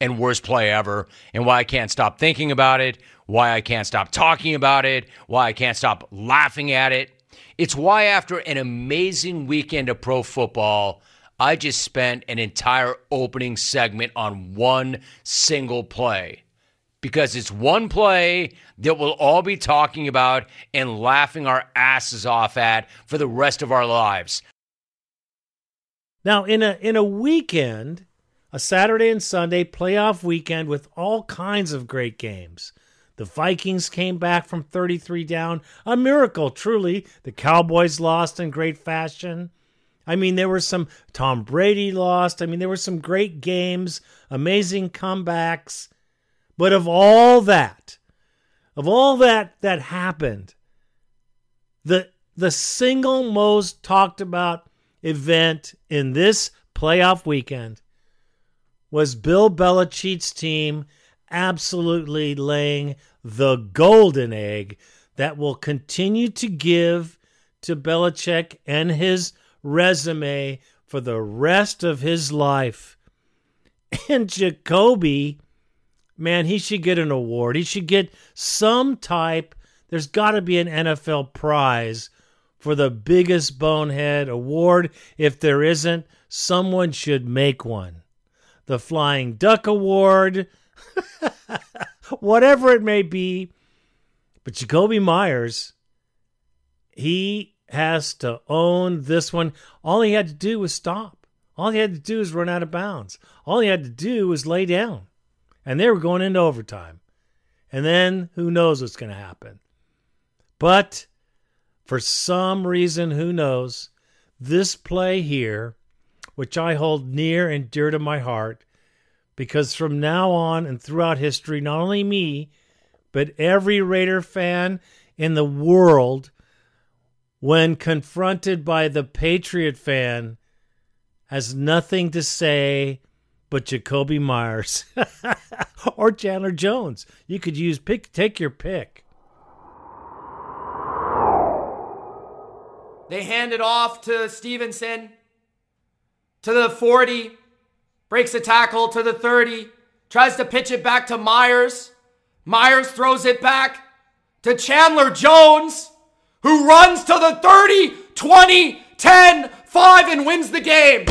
[0.00, 3.86] and worst play ever, and why I can't stop thinking about it, why I can't
[3.86, 7.10] stop talking about it, why I can't stop laughing at it.
[7.56, 11.02] It's why, after an amazing weekend of pro football,
[11.38, 16.42] I just spent an entire opening segment on one single play.
[17.00, 22.56] Because it's one play that we'll all be talking about and laughing our asses off
[22.56, 24.42] at for the rest of our lives.
[26.24, 28.06] Now, in a in a weekend,
[28.52, 32.72] a Saturday and Sunday playoff weekend with all kinds of great games.
[33.16, 37.06] The Vikings came back from 33 down, a miracle, truly.
[37.22, 39.50] The Cowboys lost in great fashion.
[40.06, 42.42] I mean, there were some Tom Brady lost.
[42.42, 44.00] I mean, there were some great games,
[44.30, 45.88] amazing comebacks.
[46.56, 47.98] But of all that,
[48.76, 50.54] of all that that happened,
[51.84, 54.68] the the single most talked about
[55.02, 57.80] event in this playoff weekend
[58.90, 60.84] was Bill Belichick's team
[61.30, 64.76] absolutely laying the golden egg
[65.16, 67.18] that will continue to give
[67.62, 69.32] to Belichick and his
[69.62, 72.96] resume for the rest of his life.
[74.08, 75.38] And Jakobi,
[76.18, 77.54] man, he should get an award.
[77.54, 79.54] He should get some type.
[79.88, 82.10] There's got to be an NFL prize
[82.58, 84.90] for the biggest bonehead award.
[85.16, 88.02] If there isn't, someone should make one.
[88.66, 90.48] The Flying Duck Award,
[92.20, 93.50] whatever it may be.
[94.44, 95.72] But Jakobi Meyers,
[96.92, 99.52] he has to own this one.
[99.82, 101.26] All he had to do was stop.
[101.56, 103.18] All he had to do was run out of bounds.
[103.46, 105.06] All he had to do was lay down.
[105.64, 107.00] And they were going into overtime.
[107.72, 109.60] And then who knows what's going to happen.
[110.58, 111.06] But
[111.84, 113.90] for some reason, who knows,
[114.40, 115.76] this play here,
[116.34, 118.63] which I hold near and dear to my heart,
[119.36, 122.50] because from now on and throughout history, not only me,
[123.12, 124.80] but every Raider fan
[125.16, 126.30] in the world,
[127.40, 130.36] when confronted by the Patriot fan,
[131.26, 133.00] has nothing to say
[133.50, 134.84] but Jakobi Meyers
[135.96, 137.06] or Chandler Jones.
[137.26, 139.04] You could use pick, take your pick.
[143.10, 145.10] They hand it off to Stevenson
[146.42, 147.32] to the 40,
[148.14, 149.66] breaks a tackle to the 30,
[150.08, 151.90] tries to pitch it back to Meyers.
[152.44, 153.88] Meyers throws it back
[154.42, 155.90] to Chandler Jones,
[156.44, 161.06] who runs to the 30, 20, 10, 5, and wins the game.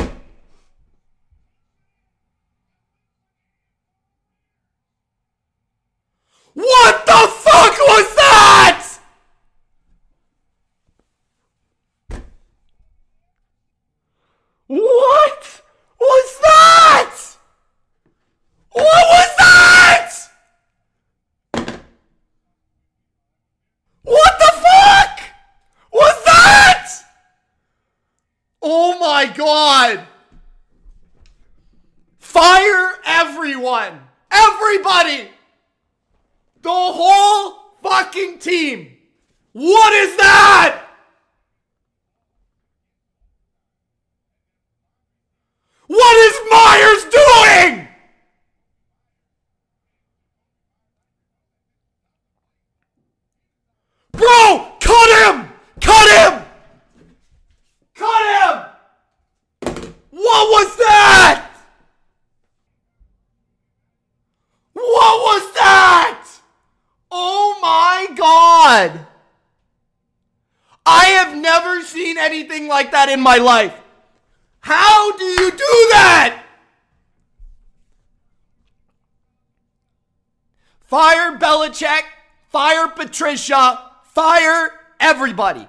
[6.53, 8.99] What the fuck was that?
[14.67, 15.53] What
[15.99, 17.15] was that?
[18.71, 20.13] What was that?
[24.03, 25.19] What the fuck
[25.91, 26.89] was that?
[28.61, 30.07] Oh my god.
[32.17, 34.01] Fire everyone.
[34.31, 35.29] Everybody.
[36.61, 38.97] The whole fucking team.
[39.51, 40.79] What is that?
[45.87, 47.87] What is Meyers doing?
[54.13, 55.49] Bro, cut him!
[55.81, 56.45] Cut him!
[57.95, 59.85] Cut him!
[60.11, 61.49] What was that?
[64.73, 66.27] What was that?
[67.11, 69.07] Oh my god!
[70.85, 73.73] I have never seen anything like that in my life.
[74.59, 76.43] How do you do that?
[80.81, 82.01] Fire Belichick,
[82.49, 85.67] fire Patricia, fire everybody.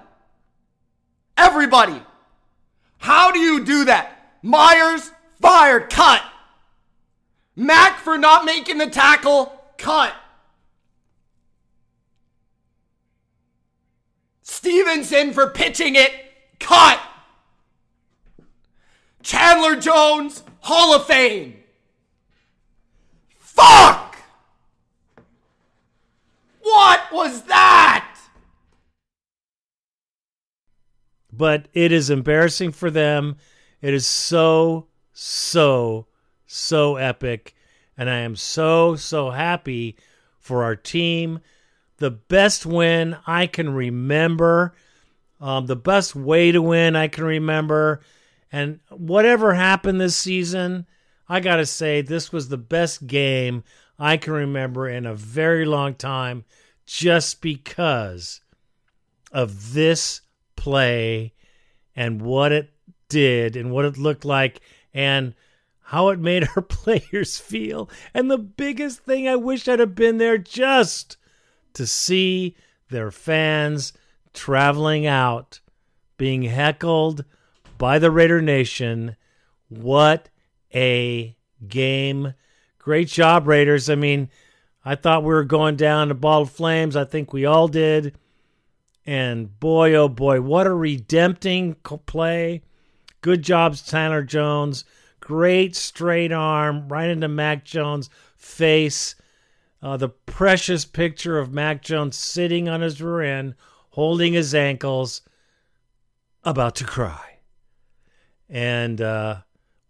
[1.37, 2.01] Everybody.
[2.97, 4.37] How do you do that?
[4.41, 6.21] Meyers, fired, cut.
[7.55, 10.13] Mac for not making the tackle, cut.
[14.41, 16.11] Stevenson for pitching it.
[16.59, 16.99] Cut.
[19.25, 21.55] Chandler Jones, Hall of Fame.
[23.39, 24.17] Fuck!
[26.61, 28.15] What was that?
[31.33, 33.37] But it is embarrassing for them.
[33.81, 36.05] It is so, so,
[36.45, 37.55] so epic.
[37.97, 39.95] And I am so, so happy
[40.37, 41.39] for our team.
[41.97, 44.75] The best win I can remember,
[45.41, 48.01] um, the best way to win I can remember.
[48.55, 50.85] And whatever happened this season,
[51.27, 53.65] I got to say, this was the best game
[53.99, 56.45] I can remember in a very long time
[56.85, 58.39] just because
[59.33, 60.21] of this
[60.55, 61.33] play
[61.97, 62.71] and what it
[63.09, 64.61] did and what it looked like
[64.93, 65.33] and
[65.81, 67.89] how it made our players feel.
[68.13, 71.17] And the biggest thing I wish I'd have been there just
[71.73, 72.55] to see
[72.89, 73.91] their fans
[74.33, 75.59] traveling out,
[76.15, 77.25] being heckled
[77.77, 79.15] by the Raider Nation.
[79.69, 80.29] What
[80.73, 81.35] a
[81.67, 82.33] game.
[82.77, 83.89] Great job, Raiders.
[83.89, 84.29] I mean,
[84.83, 86.95] I thought we were going down to ball of flames.
[86.95, 88.15] I think we all did.
[89.05, 92.61] And boy, oh boy, what a redempting play.
[93.21, 94.85] Good jobs, Tanner Jones.
[95.19, 99.15] Great straight arm right into Mac Jones' face.
[99.81, 103.55] Uh, the precious picture of Mac Jones sitting on his rear end,
[103.91, 105.21] holding his ankles,
[106.43, 107.34] about to cry.
[108.49, 109.37] And, uh,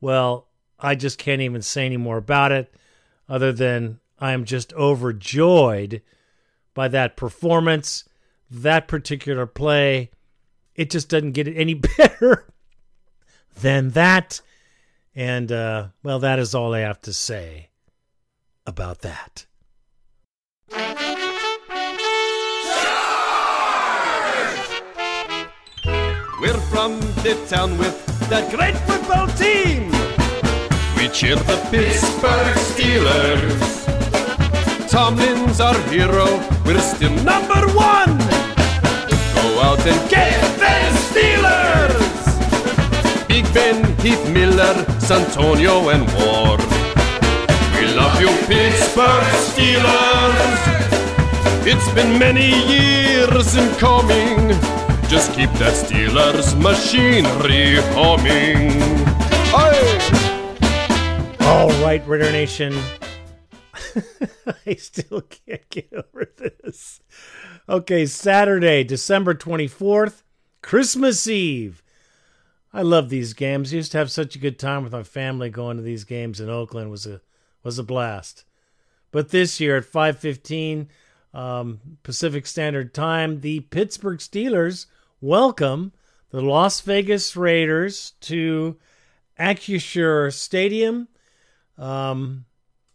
[0.01, 0.47] well,
[0.79, 2.73] I just can't even say any more about it
[3.27, 6.01] other than I am just overjoyed
[6.73, 8.03] by that performance,
[8.49, 10.11] that particular play.
[10.75, 12.45] It just doesn't get any better
[13.59, 14.41] than that.
[15.15, 17.69] And, uh, well, that is all I have to say
[18.65, 19.45] about that.
[26.41, 29.91] We're from the town with that great football team.
[30.97, 33.85] We cheer the Pittsburgh Steelers.
[34.89, 36.39] Tomlin's our hero.
[36.65, 38.17] We're still number one.
[39.35, 42.25] Go out and get them Steelers.
[43.27, 46.61] Big Ben, Heath Miller, Santonio, and Ward.
[47.77, 50.61] We love you, Pittsburgh Steelers.
[51.67, 54.84] It's been many years in coming.
[55.07, 58.71] Just keep that Steelers machinery humming.
[59.53, 61.35] Aye.
[61.41, 62.73] All right, Raider Nation.
[64.65, 67.01] I still can't get over this.
[67.69, 70.23] Okay, Saturday, December 24th,
[70.63, 71.83] Christmas Eve.
[72.73, 73.71] I love these games.
[73.71, 76.41] I used to have such a good time with my family going to these games
[76.41, 76.87] in Oakland.
[76.87, 77.21] It was a
[77.63, 78.43] was a blast.
[79.11, 80.87] But this year at 5:15
[81.33, 84.87] um, Pacific Standard Time, the Pittsburgh Steelers
[85.21, 85.93] welcome
[86.31, 88.77] the Las Vegas Raiders to
[89.39, 91.07] Acrisure Stadium.
[91.77, 92.45] Um,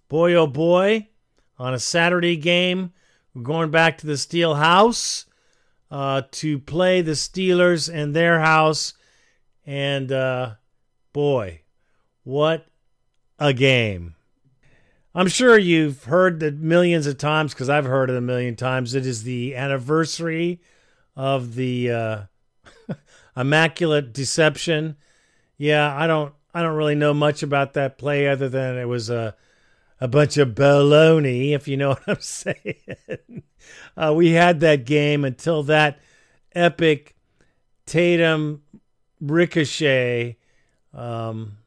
[0.09, 1.09] boy, oh boy,
[1.59, 2.93] on a Saturday game,
[3.35, 5.27] we're going back to the Steel House
[5.91, 8.95] uh, to play the Steelers in their house.
[9.67, 10.55] And uh,
[11.13, 11.63] boy,
[12.25, 12.67] what
[13.39, 14.15] a game!
[15.15, 18.95] I'm sure you've heard it millions of times because I've heard it a million times.
[18.95, 20.61] It is the anniversary
[21.17, 22.23] of the uh,
[23.37, 24.97] Immaculate Deception.
[25.57, 29.11] Yeah, I don't, I don't really know much about that play other than it was
[29.11, 29.35] a,
[30.01, 33.43] a bunch of baloney, if you know what I'm saying.
[33.97, 36.01] uh, we had that game until that
[36.55, 37.17] epic
[37.87, 38.63] Tatum
[39.21, 40.37] ricochet.
[40.95, 41.59] Um,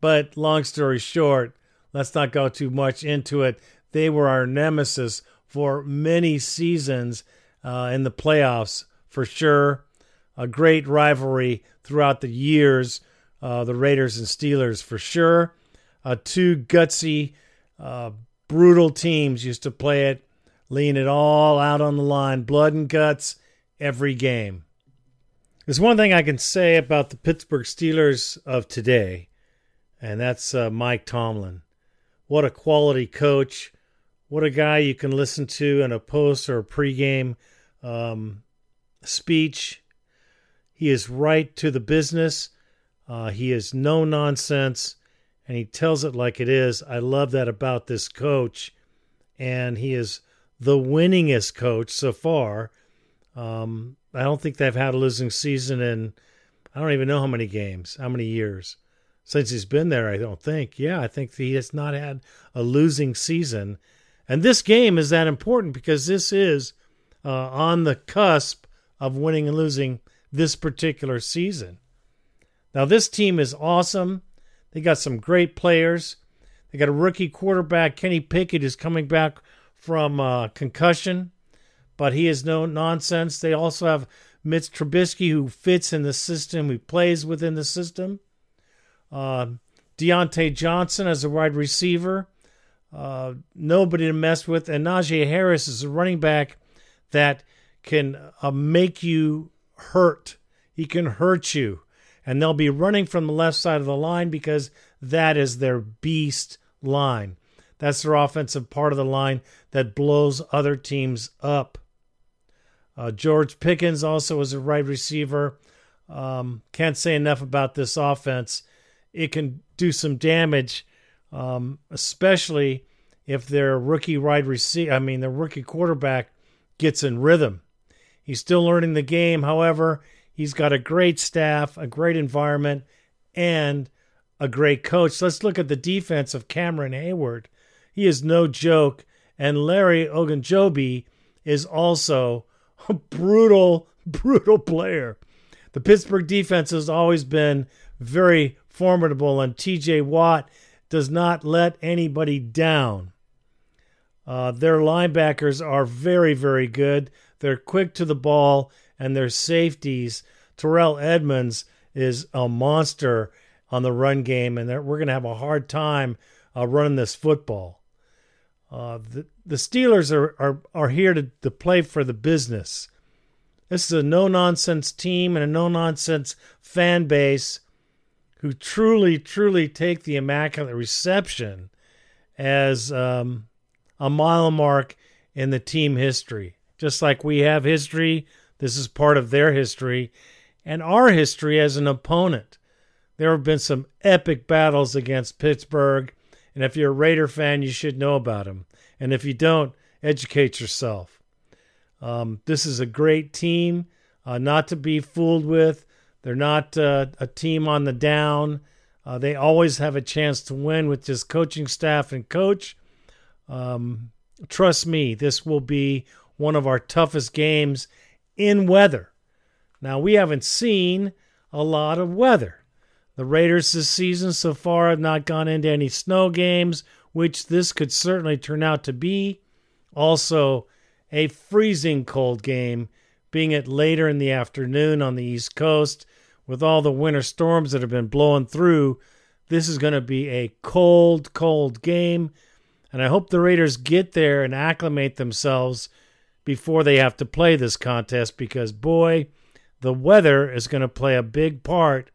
[0.00, 1.56] but long story short,
[1.92, 3.60] let's not go too much into it.
[3.92, 7.24] They were our nemesis for many seasons
[7.64, 8.84] uh, in the playoffs,
[9.18, 9.84] for sure.
[10.36, 13.00] A great rivalry throughout the years,
[13.42, 15.56] uh, the Raiders and Steelers, for sure.
[16.04, 17.32] Uh, two gutsy,
[17.80, 18.12] uh,
[18.46, 20.24] brutal teams used to play it,
[20.68, 23.34] laying it all out on the line, blood and guts
[23.80, 24.62] every game.
[25.66, 29.30] There's one thing I can say about the Pittsburgh Steelers of today,
[30.00, 31.62] and that's uh, Mike Tomlin.
[32.28, 33.72] What a quality coach.
[34.28, 37.34] What a guy you can listen to in a post or a pregame
[37.82, 38.44] um,
[39.02, 39.82] speech.
[40.72, 42.50] He is right to the business.
[43.08, 44.96] Uh, he is no nonsense,
[45.46, 46.82] and he tells it like it is.
[46.82, 48.74] I love that about this coach,
[49.38, 50.20] and he is
[50.60, 52.70] the winningest coach so far.
[53.34, 56.12] Um, I don't think they've had a losing season in
[56.74, 58.76] I don't even know how many games, how many years
[59.24, 60.08] since he's been there.
[60.08, 60.78] I don't think.
[60.78, 62.20] Yeah, I think he has not had
[62.54, 63.78] a losing season,
[64.28, 66.72] and this game is that important because this is
[67.24, 68.66] uh, on the cusp
[69.00, 70.00] of winning and losing
[70.32, 71.78] this particular season.
[72.74, 74.22] Now, this team is awesome.
[74.72, 76.16] They got some great players.
[76.70, 79.38] They got a rookie quarterback, Kenny Pickett, who's coming back
[79.74, 81.32] from uh, concussion,
[81.96, 83.40] but he is no nonsense.
[83.40, 84.06] They also have
[84.44, 88.20] Mitch Trubisky, who fits in the system, who plays within the system.
[89.10, 89.46] Uh,
[89.96, 92.28] Diontae Johnson as a wide receiver,
[92.94, 96.56] uh, nobody to mess with, and Najee Harris is a running back
[97.10, 97.42] that
[97.88, 100.36] can uh, make you hurt.
[100.72, 101.80] He can hurt you
[102.28, 104.70] and they'll be running from the left side of the line because
[105.00, 107.38] that is their beast line.
[107.78, 111.78] That's their offensive part of the line that blows other teams up.
[112.98, 115.58] Uh, George Pickens also is a right receiver.
[116.06, 118.62] Um, can't say enough about this offense.
[119.14, 120.86] It can do some damage,
[121.32, 122.84] um, especially
[123.26, 126.28] if their rookie wide receiver, I mean, the rookie quarterback
[126.76, 127.62] gets in rhythm.
[128.28, 129.42] He's still learning the game.
[129.42, 130.02] However,
[130.38, 132.84] He's got a great staff, a great environment,
[133.34, 133.90] and
[134.38, 135.20] a great coach.
[135.20, 137.46] Let's look at the defense of Cameron Heyward.
[137.92, 139.04] He is no joke.
[139.36, 141.06] And Larry Ogunjobi
[141.44, 142.44] is also
[142.88, 145.18] a brutal, brutal player.
[145.72, 147.66] The Pittsburgh defense has always been
[147.98, 150.48] very formidable, and TJ Watt
[150.88, 153.10] does not let anybody down.
[154.24, 157.10] Uh, their linebackers are very, very good.
[157.40, 160.22] They're quick to the ball and their safeties.
[160.56, 161.64] Terrell Edmunds
[161.94, 163.30] is a monster
[163.70, 166.16] on the run game, and we're going to have a hard time
[166.56, 167.82] uh, running this football.
[168.70, 172.88] Uh, the, the Steelers are, are, are here to, to play for the business.
[173.68, 177.60] This is a no nonsense team and a no nonsense fan base
[178.40, 181.70] who truly, truly take the Immaculate Reception
[182.36, 183.48] as um,
[183.98, 184.96] a mile mark
[185.34, 186.56] in the team history.
[186.78, 188.26] Just like we have history
[188.58, 190.12] this is part of their history
[190.64, 192.58] and our history as an opponent.
[193.16, 196.12] There have been some epic battles against Pittsburgh,
[196.54, 198.66] and if you're a Raider fan, you should know about them.
[199.00, 199.72] And if you don't,
[200.02, 201.20] educate yourself.
[202.00, 203.86] Um, this is a great team,
[204.26, 205.84] uh, not to be fooled with.
[206.22, 208.60] They're not uh, a team on the down.
[209.06, 212.76] Uh, they always have a chance to win with this coaching staff and coach.
[213.48, 214.10] Um,
[214.48, 216.04] trust me, this will be
[216.38, 217.86] one of our toughest games
[218.36, 219.10] in weather.
[219.82, 221.12] Now, we haven't seen
[221.52, 222.64] a lot of weather.
[223.16, 227.72] The Raiders this season so far have not gone into any snow games, which this
[227.72, 229.40] could certainly turn out to be.
[229.94, 230.66] Also,
[231.10, 232.88] a freezing cold game,
[233.30, 236.06] being it later in the afternoon on the East Coast.
[236.46, 239.00] With all the winter storms that have been blowing through,
[239.48, 242.30] this is going to be a cold, cold game.
[242.92, 245.88] And I hope the Raiders get there and acclimate themselves
[246.48, 249.26] before they have to play this contest because, boy,
[249.82, 252.10] the weather is going to play a big part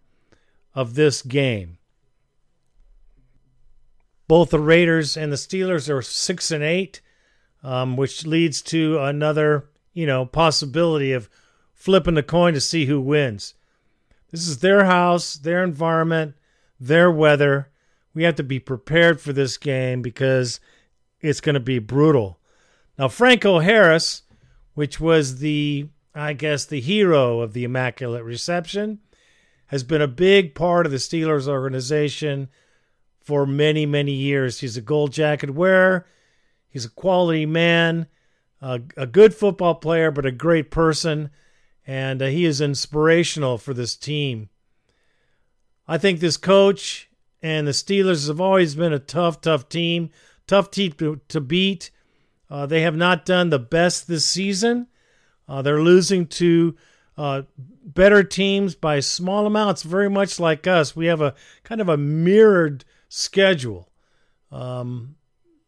[0.73, 1.77] of this game.
[4.27, 6.99] Both the Raiders and the Steelers are six and eight,
[7.61, 11.29] um, which leads to another, you know, possibility of
[11.75, 13.53] flipping the coin to see who wins.
[14.31, 16.33] This is their house, their environment,
[16.79, 17.69] their weather.
[18.15, 20.59] We have to be prepared for this game because
[21.21, 22.39] it's going to be brutal.
[22.97, 24.23] Now, Franco Harris
[24.73, 28.99] which was the, I guess, the hero of the Immaculate Reception,
[29.67, 32.49] has been a big part of the Steelers organization
[33.19, 34.59] for many, many years.
[34.59, 36.05] He's a gold jacket wearer.
[36.69, 38.07] He's a quality man,
[38.61, 41.29] a, a good football player, but a great person,
[41.85, 44.49] and uh, he is inspirational for this team.
[45.87, 47.09] I think this coach
[47.41, 50.09] and the Steelers have always been a tough, tough team,
[50.47, 51.91] tough team to, to beat.
[52.49, 54.87] Uh, they have not done the best this season.
[55.47, 56.75] Uh, they're losing to
[57.17, 57.43] uh,
[57.83, 60.95] better teams by small amounts, very much like us.
[60.95, 63.89] We have a kind of a mirrored schedule.
[64.51, 65.15] Um,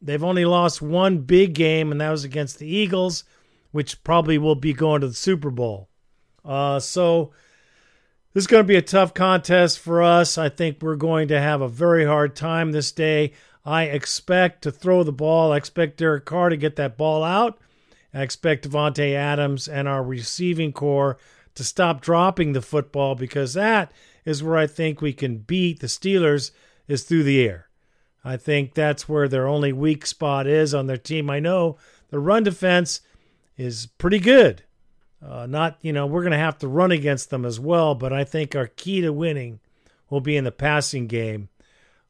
[0.02, 3.24] they've only lost one big game, and that was against the Eagles,
[3.72, 5.90] which probably will be going to the Super Bowl.
[6.44, 7.32] Uh, so
[8.34, 10.38] this is going to be a tough contest for us.
[10.38, 13.34] I think we're going to have a very hard time this day.
[13.66, 15.52] I expect to throw the ball.
[15.52, 17.58] I expect Derek Carr to get that ball out.
[18.14, 21.18] I expect Davante Adams and our receiving corps
[21.56, 23.92] to stop dropping the football because that
[24.24, 26.52] is where I think we can beat the Steelers
[26.88, 27.70] is through the air.
[28.24, 31.30] I think that's where their only weak spot is on their team.
[31.30, 31.78] I know
[32.10, 33.02] the run defense
[33.58, 34.64] is pretty good.
[35.26, 38.14] Uh, not, you know, we're going to have to run against them as well, but
[38.14, 39.60] I think our key to winning
[40.10, 41.50] will be in the passing game.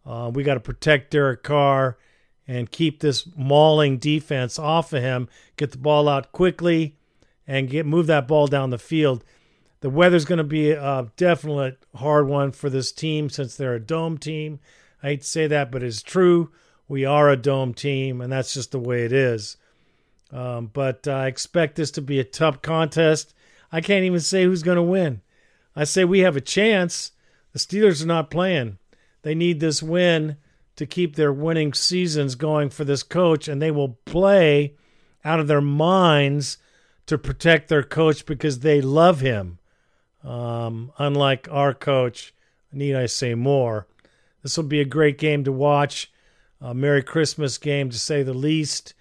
[0.06, 1.98] Uh, we got to protect Derek Carr
[2.48, 5.28] and keep this mauling defense off of him,
[5.58, 6.96] get the ball out quickly,
[7.48, 9.24] and get move that ball down the field.
[9.82, 13.80] The weather's going to be a definite hard one for this team since they're a
[13.80, 14.60] dome team.
[15.04, 16.52] I hate to say that, but it's true.
[16.88, 19.58] We are a dome team, and that's just the way it is.
[20.32, 23.34] Um, but I expect this to be a tough contest.
[23.72, 25.22] I can't even say who's going to win.
[25.76, 27.12] I say we have a chance.
[27.54, 28.78] The Steelers are not playing.
[29.26, 30.38] They need this win
[30.76, 34.76] to keep their winning seasons going for this coach, and they will play
[35.24, 36.60] out of their minds
[37.08, 39.58] to protect their coach because they love him.
[40.24, 42.36] Um, unlike our coach,
[42.72, 43.88] need I say more?
[44.44, 46.12] This will be a great game to watch.
[46.62, 48.94] A Merry Christmas game, to say the least.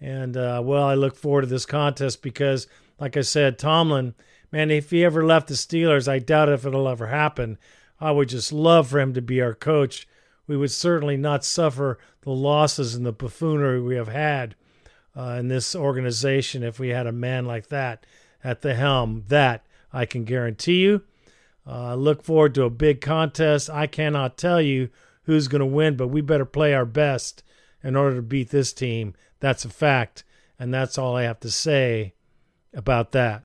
[0.00, 2.68] And, uh, well, I look forward to this contest because,
[3.00, 4.14] like I said, Tomlin,
[4.52, 7.58] man, if he ever left the Steelers, I doubt if it'll ever happen.
[8.00, 10.06] I would just love for him to be our coach.
[10.46, 14.54] We would certainly not suffer the losses and the buffoonery we have had
[15.16, 18.04] uh, in this organization if we had a man like that
[18.42, 19.24] at the helm.
[19.28, 21.02] That I can guarantee you.
[21.66, 23.70] I uh, look forward to a big contest.
[23.70, 24.90] I cannot tell you
[25.22, 27.42] who's going to win, but we better play our best
[27.82, 29.14] in order to beat this team.
[29.40, 30.24] That's a fact.
[30.58, 32.14] And that's all I have to say
[32.74, 33.42] about that.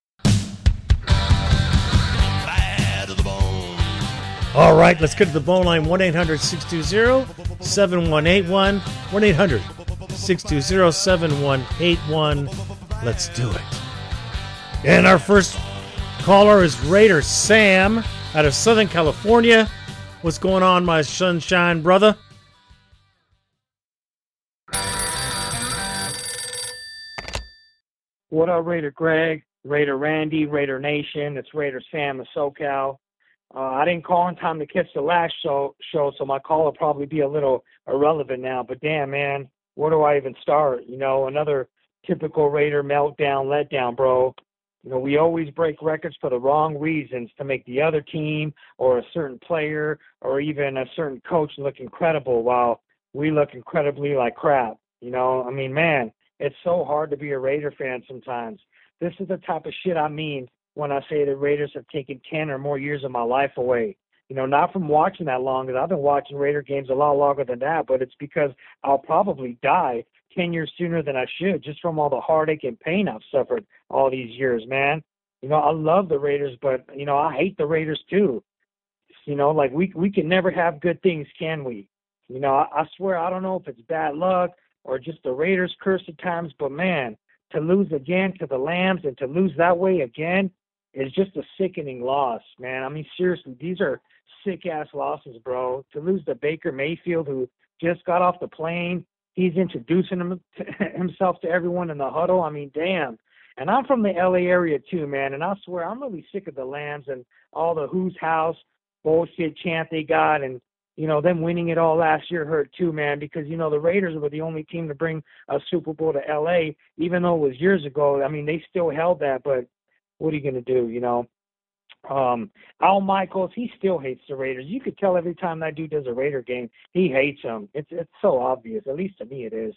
[4.56, 8.80] All right, let's get to the bone line 1 800 620 7181.
[8.80, 9.62] 1 800
[10.10, 12.50] 620 7181.
[13.04, 13.62] Let's do it.
[14.84, 15.56] And our first
[16.24, 19.70] caller is Raider Sam out of Southern California.
[20.24, 22.18] What's going on, my sunshine brother?
[28.30, 31.38] What up, Raider Greg, Raider Randy, Raider Nation?
[31.38, 32.97] It's Raider Sam of SoCal.
[33.56, 36.66] Uh, I didn't call in time to catch the last show, show, so my call
[36.66, 38.64] will probably be a little irrelevant now.
[38.64, 40.86] But damn, man, where do I even start?
[40.86, 41.68] You know, another
[42.06, 44.36] typical Raider meltdown, letdown, bro.
[44.84, 48.54] You know, we always break records for the wrong reasons to make the other team
[48.78, 52.82] or a certain player or even a certain coach look incredible while
[53.14, 54.78] we look incredibly like crap.
[55.02, 58.60] You know, I mean, man, it's so hard to be a Raider fan sometimes.
[59.02, 60.47] This is the type of shit I mean
[60.80, 63.98] when I say the Raiders have taken 10 or more years of my life away.
[64.30, 67.14] You know, not from watching that long, because I've been watching Raider games a lot
[67.14, 68.52] longer than that, but it's because
[68.84, 70.06] I'll probably die
[70.36, 73.66] 10 years sooner than I should just from all the heartache and pain I've suffered
[73.90, 75.04] all these years, man.
[75.42, 78.44] You know, I love the Raiders, but, you know, I hate the Raiders too.
[79.26, 81.88] You know, like we we can never have good things, can we?
[82.30, 84.52] You know, I, I swear I don't know if it's bad luck
[84.84, 87.16] or just the Raiders curse at times, but man,
[87.52, 90.50] to lose again to the Lambs and to lose that way again
[90.94, 92.84] is just a sickening loss, man.
[92.84, 94.02] I mean, seriously, these are
[94.46, 95.86] sick ass losses, bro.
[95.94, 97.48] To lose to Baker Mayfield, who
[97.82, 100.64] just got off the plane, he's introducing him to,
[100.98, 102.42] himself to everyone in the huddle.
[102.42, 103.18] I mean, damn.
[103.58, 105.34] And I'm from the LA area too, man.
[105.34, 108.56] And I swear, I'm really sick of the Lambs and all the Who's House
[109.04, 110.62] bullshit chant they got, and
[110.96, 113.20] you know them winning it all last year hurt too, man.
[113.20, 116.22] Because you know the Raiders were the only team to bring a Super Bowl to
[116.30, 118.24] LA, even though it was years ago.
[118.24, 119.66] I mean, they still held that, but
[120.20, 121.28] what are you going to do, you know?
[122.09, 122.51] Um,
[122.82, 124.65] Al Michaels, he still hates the Raiders.
[124.67, 127.67] You could tell every time that dude does a Raider game, he hates them.
[127.74, 128.84] It's it's so obvious.
[128.88, 129.74] At least to me, it is.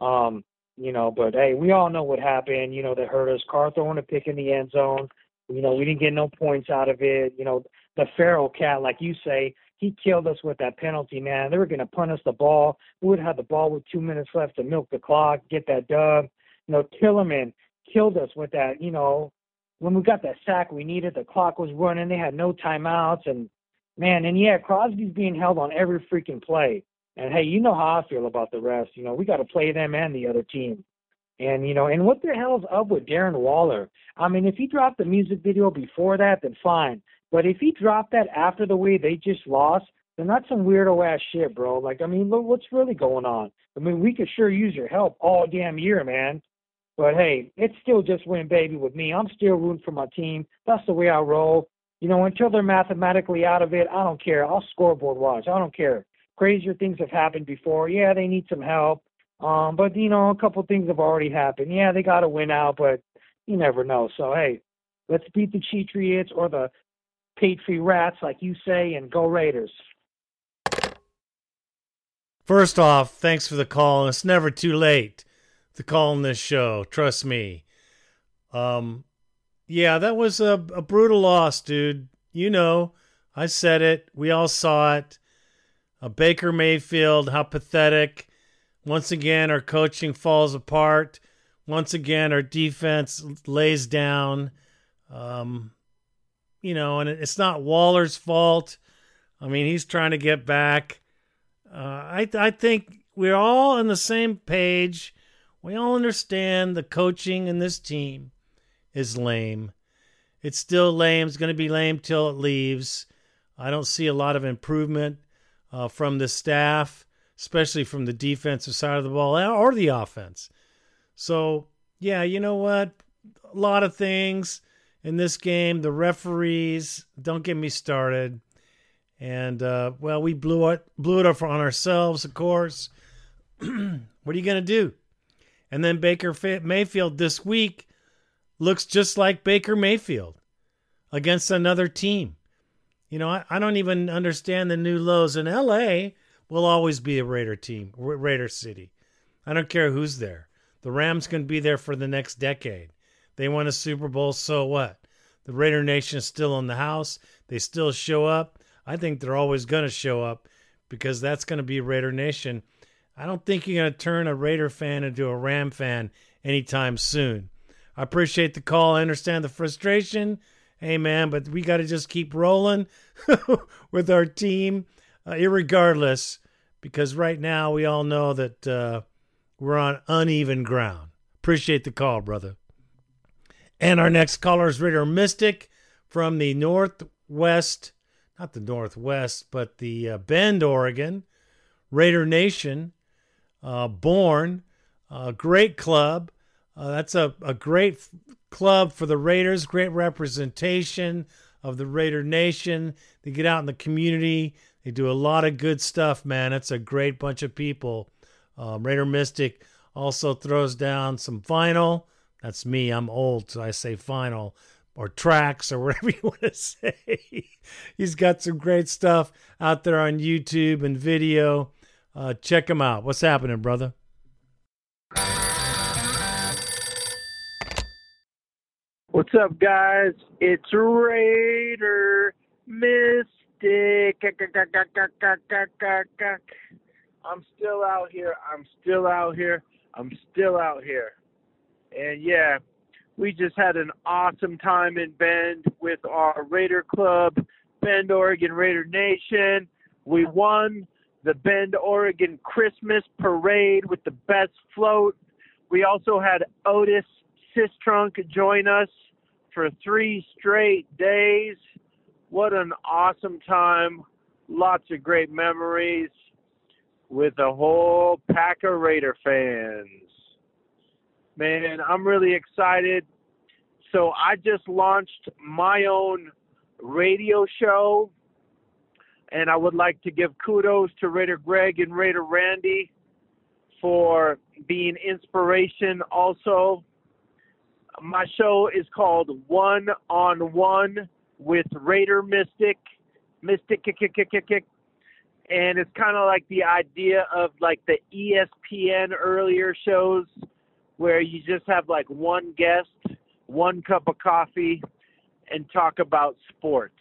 [0.00, 0.44] Um,
[0.76, 2.74] you know, but hey, we all know what happened.
[2.74, 3.42] You know, that hurt us.
[3.50, 5.08] Carr throwing a pick in the end zone.
[5.48, 7.34] You know, we didn't get no points out of it.
[7.36, 7.64] You know,
[7.96, 11.50] the feral cat, like you say, he killed us with that penalty, man.
[11.50, 12.78] They were going to punt us the ball.
[13.00, 15.88] We would have the ball with two minutes left to milk the clock, get that
[15.88, 16.26] dub.
[16.66, 17.52] You know, Tillman
[17.92, 19.32] killed us with that, you know,
[19.78, 22.08] when we got that sack we needed, the clock was running.
[22.08, 23.48] They had no timeouts, and
[23.96, 26.84] man, and yeah, Crosby's being held on every freaking play.
[27.16, 28.90] And hey, you know how I feel about the rest.
[28.94, 30.84] You know, we got to play them and the other team.
[31.40, 33.88] And you know, and what the hell's up with Darren Waller?
[34.16, 37.02] I mean, if he dropped the music video before that, then fine.
[37.30, 41.06] But if he dropped that after the way they just lost, then that's some weirdo
[41.06, 41.78] ass shit, bro.
[41.78, 43.52] Like, I mean, look, what's really going on?
[43.76, 46.42] I mean, we could sure use your help all damn year, man.
[46.98, 49.14] But hey, it's still just win, baby, with me.
[49.14, 50.44] I'm still rooting for my team.
[50.66, 51.68] That's the way I roll.
[52.00, 54.44] You know, until they're mathematically out of it, I don't care.
[54.44, 55.46] I'll scoreboard watch.
[55.46, 56.04] I don't care.
[56.36, 57.88] Crazier things have happened before.
[57.88, 59.04] Yeah, they need some help.
[59.38, 61.72] Um, but you know, a couple things have already happened.
[61.72, 63.00] Yeah, they got to win out, but
[63.46, 64.08] you never know.
[64.16, 64.60] So hey,
[65.08, 66.68] let's beat the Cheatriots or the
[67.38, 69.70] Patriot Rats, like you say, and go Raiders.
[72.44, 74.08] First off, thanks for the call.
[74.08, 75.24] It's never too late
[75.78, 76.82] to call on this show.
[76.82, 77.62] Trust me.
[78.52, 79.04] Um,
[79.68, 82.08] yeah, that was a, a brutal loss, dude.
[82.32, 82.94] You know,
[83.36, 84.08] I said it.
[84.12, 85.20] We all saw it.
[86.02, 88.26] A Baker Mayfield, how pathetic.
[88.84, 91.20] Once again, our coaching falls apart.
[91.64, 94.50] once again, our defense lays down.
[95.08, 95.70] Um,
[96.60, 98.78] you know, and it's not Waller's fault.
[99.40, 101.02] I mean, he's trying to get back.
[101.72, 105.14] Uh, I I think we're all on the same page.
[105.68, 108.30] We all understand the coaching in this team
[108.94, 109.72] is lame.
[110.40, 111.26] It's still lame.
[111.28, 113.04] It's going to be lame till it leaves.
[113.58, 115.18] I don't see a lot of improvement
[115.70, 117.04] uh, from the staff,
[117.38, 120.48] especially from the defensive side of the ball or the offense.
[121.16, 121.66] So,
[121.98, 122.92] yeah, you know what?
[123.52, 124.62] A lot of things
[125.04, 125.82] in this game.
[125.82, 128.40] The referees, don't get me started.
[129.20, 132.88] And, uh, well, we blew it, blew it up on ourselves, of course.
[133.58, 134.94] what are you going to do?
[135.70, 137.88] And then Baker Mayfield this week
[138.58, 140.40] looks just like Baker Mayfield
[141.12, 142.36] against another team.
[143.08, 145.36] You know, I, I don't even understand the new lows.
[145.36, 146.10] In LA
[146.48, 148.92] will always be a Raider team, Raider City.
[149.46, 150.48] I don't care who's there.
[150.82, 152.92] The Rams can be there for the next decade.
[153.36, 155.00] They won a Super Bowl, so what?
[155.44, 157.18] The Raider Nation is still in the house.
[157.48, 158.58] They still show up.
[158.86, 160.48] I think they're always going to show up
[160.88, 162.62] because that's going to be Raider Nation.
[163.18, 166.12] I don't think you're going to turn a Raider fan into a Ram fan
[166.44, 167.50] anytime soon.
[167.96, 168.94] I appreciate the call.
[168.94, 170.38] I understand the frustration.
[170.78, 172.86] Hey, man, but we got to just keep rolling
[173.90, 174.86] with our team,
[175.26, 176.38] uh, irregardless,
[176.80, 179.00] because right now we all know that uh,
[179.58, 181.08] we're on uneven ground.
[181.42, 182.54] Appreciate the call, brother.
[183.80, 185.68] And our next caller is Raider Mystic
[186.06, 187.90] from the Northwest,
[188.38, 191.24] not the Northwest, but the uh, Bend, Oregon.
[191.90, 192.92] Raider Nation,
[193.62, 194.62] uh, born,
[195.10, 196.30] a great club.
[196.76, 198.08] Uh, that's a, a great f-
[198.50, 201.26] club for the Raiders, great representation
[201.62, 202.94] of the Raider Nation.
[203.22, 204.54] They get out in the community,
[204.84, 206.52] they do a lot of good stuff, man.
[206.52, 208.10] It's a great bunch of people.
[208.56, 209.62] Um, Raider Mystic
[209.94, 212.04] also throws down some vinyl.
[212.42, 212.90] That's me.
[212.90, 214.52] I'm old, so I say vinyl
[214.94, 217.50] or tracks or whatever you want to say.
[217.96, 221.70] He's got some great stuff out there on YouTube and video.
[222.18, 223.04] Uh, check him out.
[223.04, 223.94] What's happening, brother?
[229.12, 230.14] What's up, guys?
[230.40, 232.34] It's Raider
[232.66, 234.16] Mystic.
[237.24, 238.34] I'm still out here.
[238.52, 239.62] I'm still out here.
[239.94, 241.12] I'm still out here.
[241.96, 242.58] And yeah,
[243.16, 247.36] we just had an awesome time in Bend with our Raider Club,
[247.80, 249.68] Bend, Oregon Raider Nation.
[250.04, 250.88] We won
[251.28, 255.14] the Bend, Oregon Christmas Parade with the best float.
[255.68, 257.04] We also had Otis
[257.54, 258.88] Sistrunk join us
[259.52, 261.56] for three straight days.
[262.30, 264.04] What an awesome time.
[264.48, 266.08] Lots of great memories
[267.10, 269.86] with a whole pack of Raider fans.
[271.36, 273.04] Man, I'm really excited.
[273.92, 276.30] So I just launched my own
[276.80, 278.10] radio show,
[279.32, 282.90] and I would like to give kudos to Raider Greg and Raider Randy
[283.80, 286.84] for being inspiration also.
[288.00, 291.08] My show is called One on One
[291.38, 292.78] with Raider Mystic.
[293.42, 294.64] Mystic kick kick kick kick kick
[295.50, 300.26] and it's kind of like the idea of like the ESPN earlier shows
[300.98, 304.82] where you just have like one guest, one cup of coffee,
[305.50, 306.94] and talk about sports.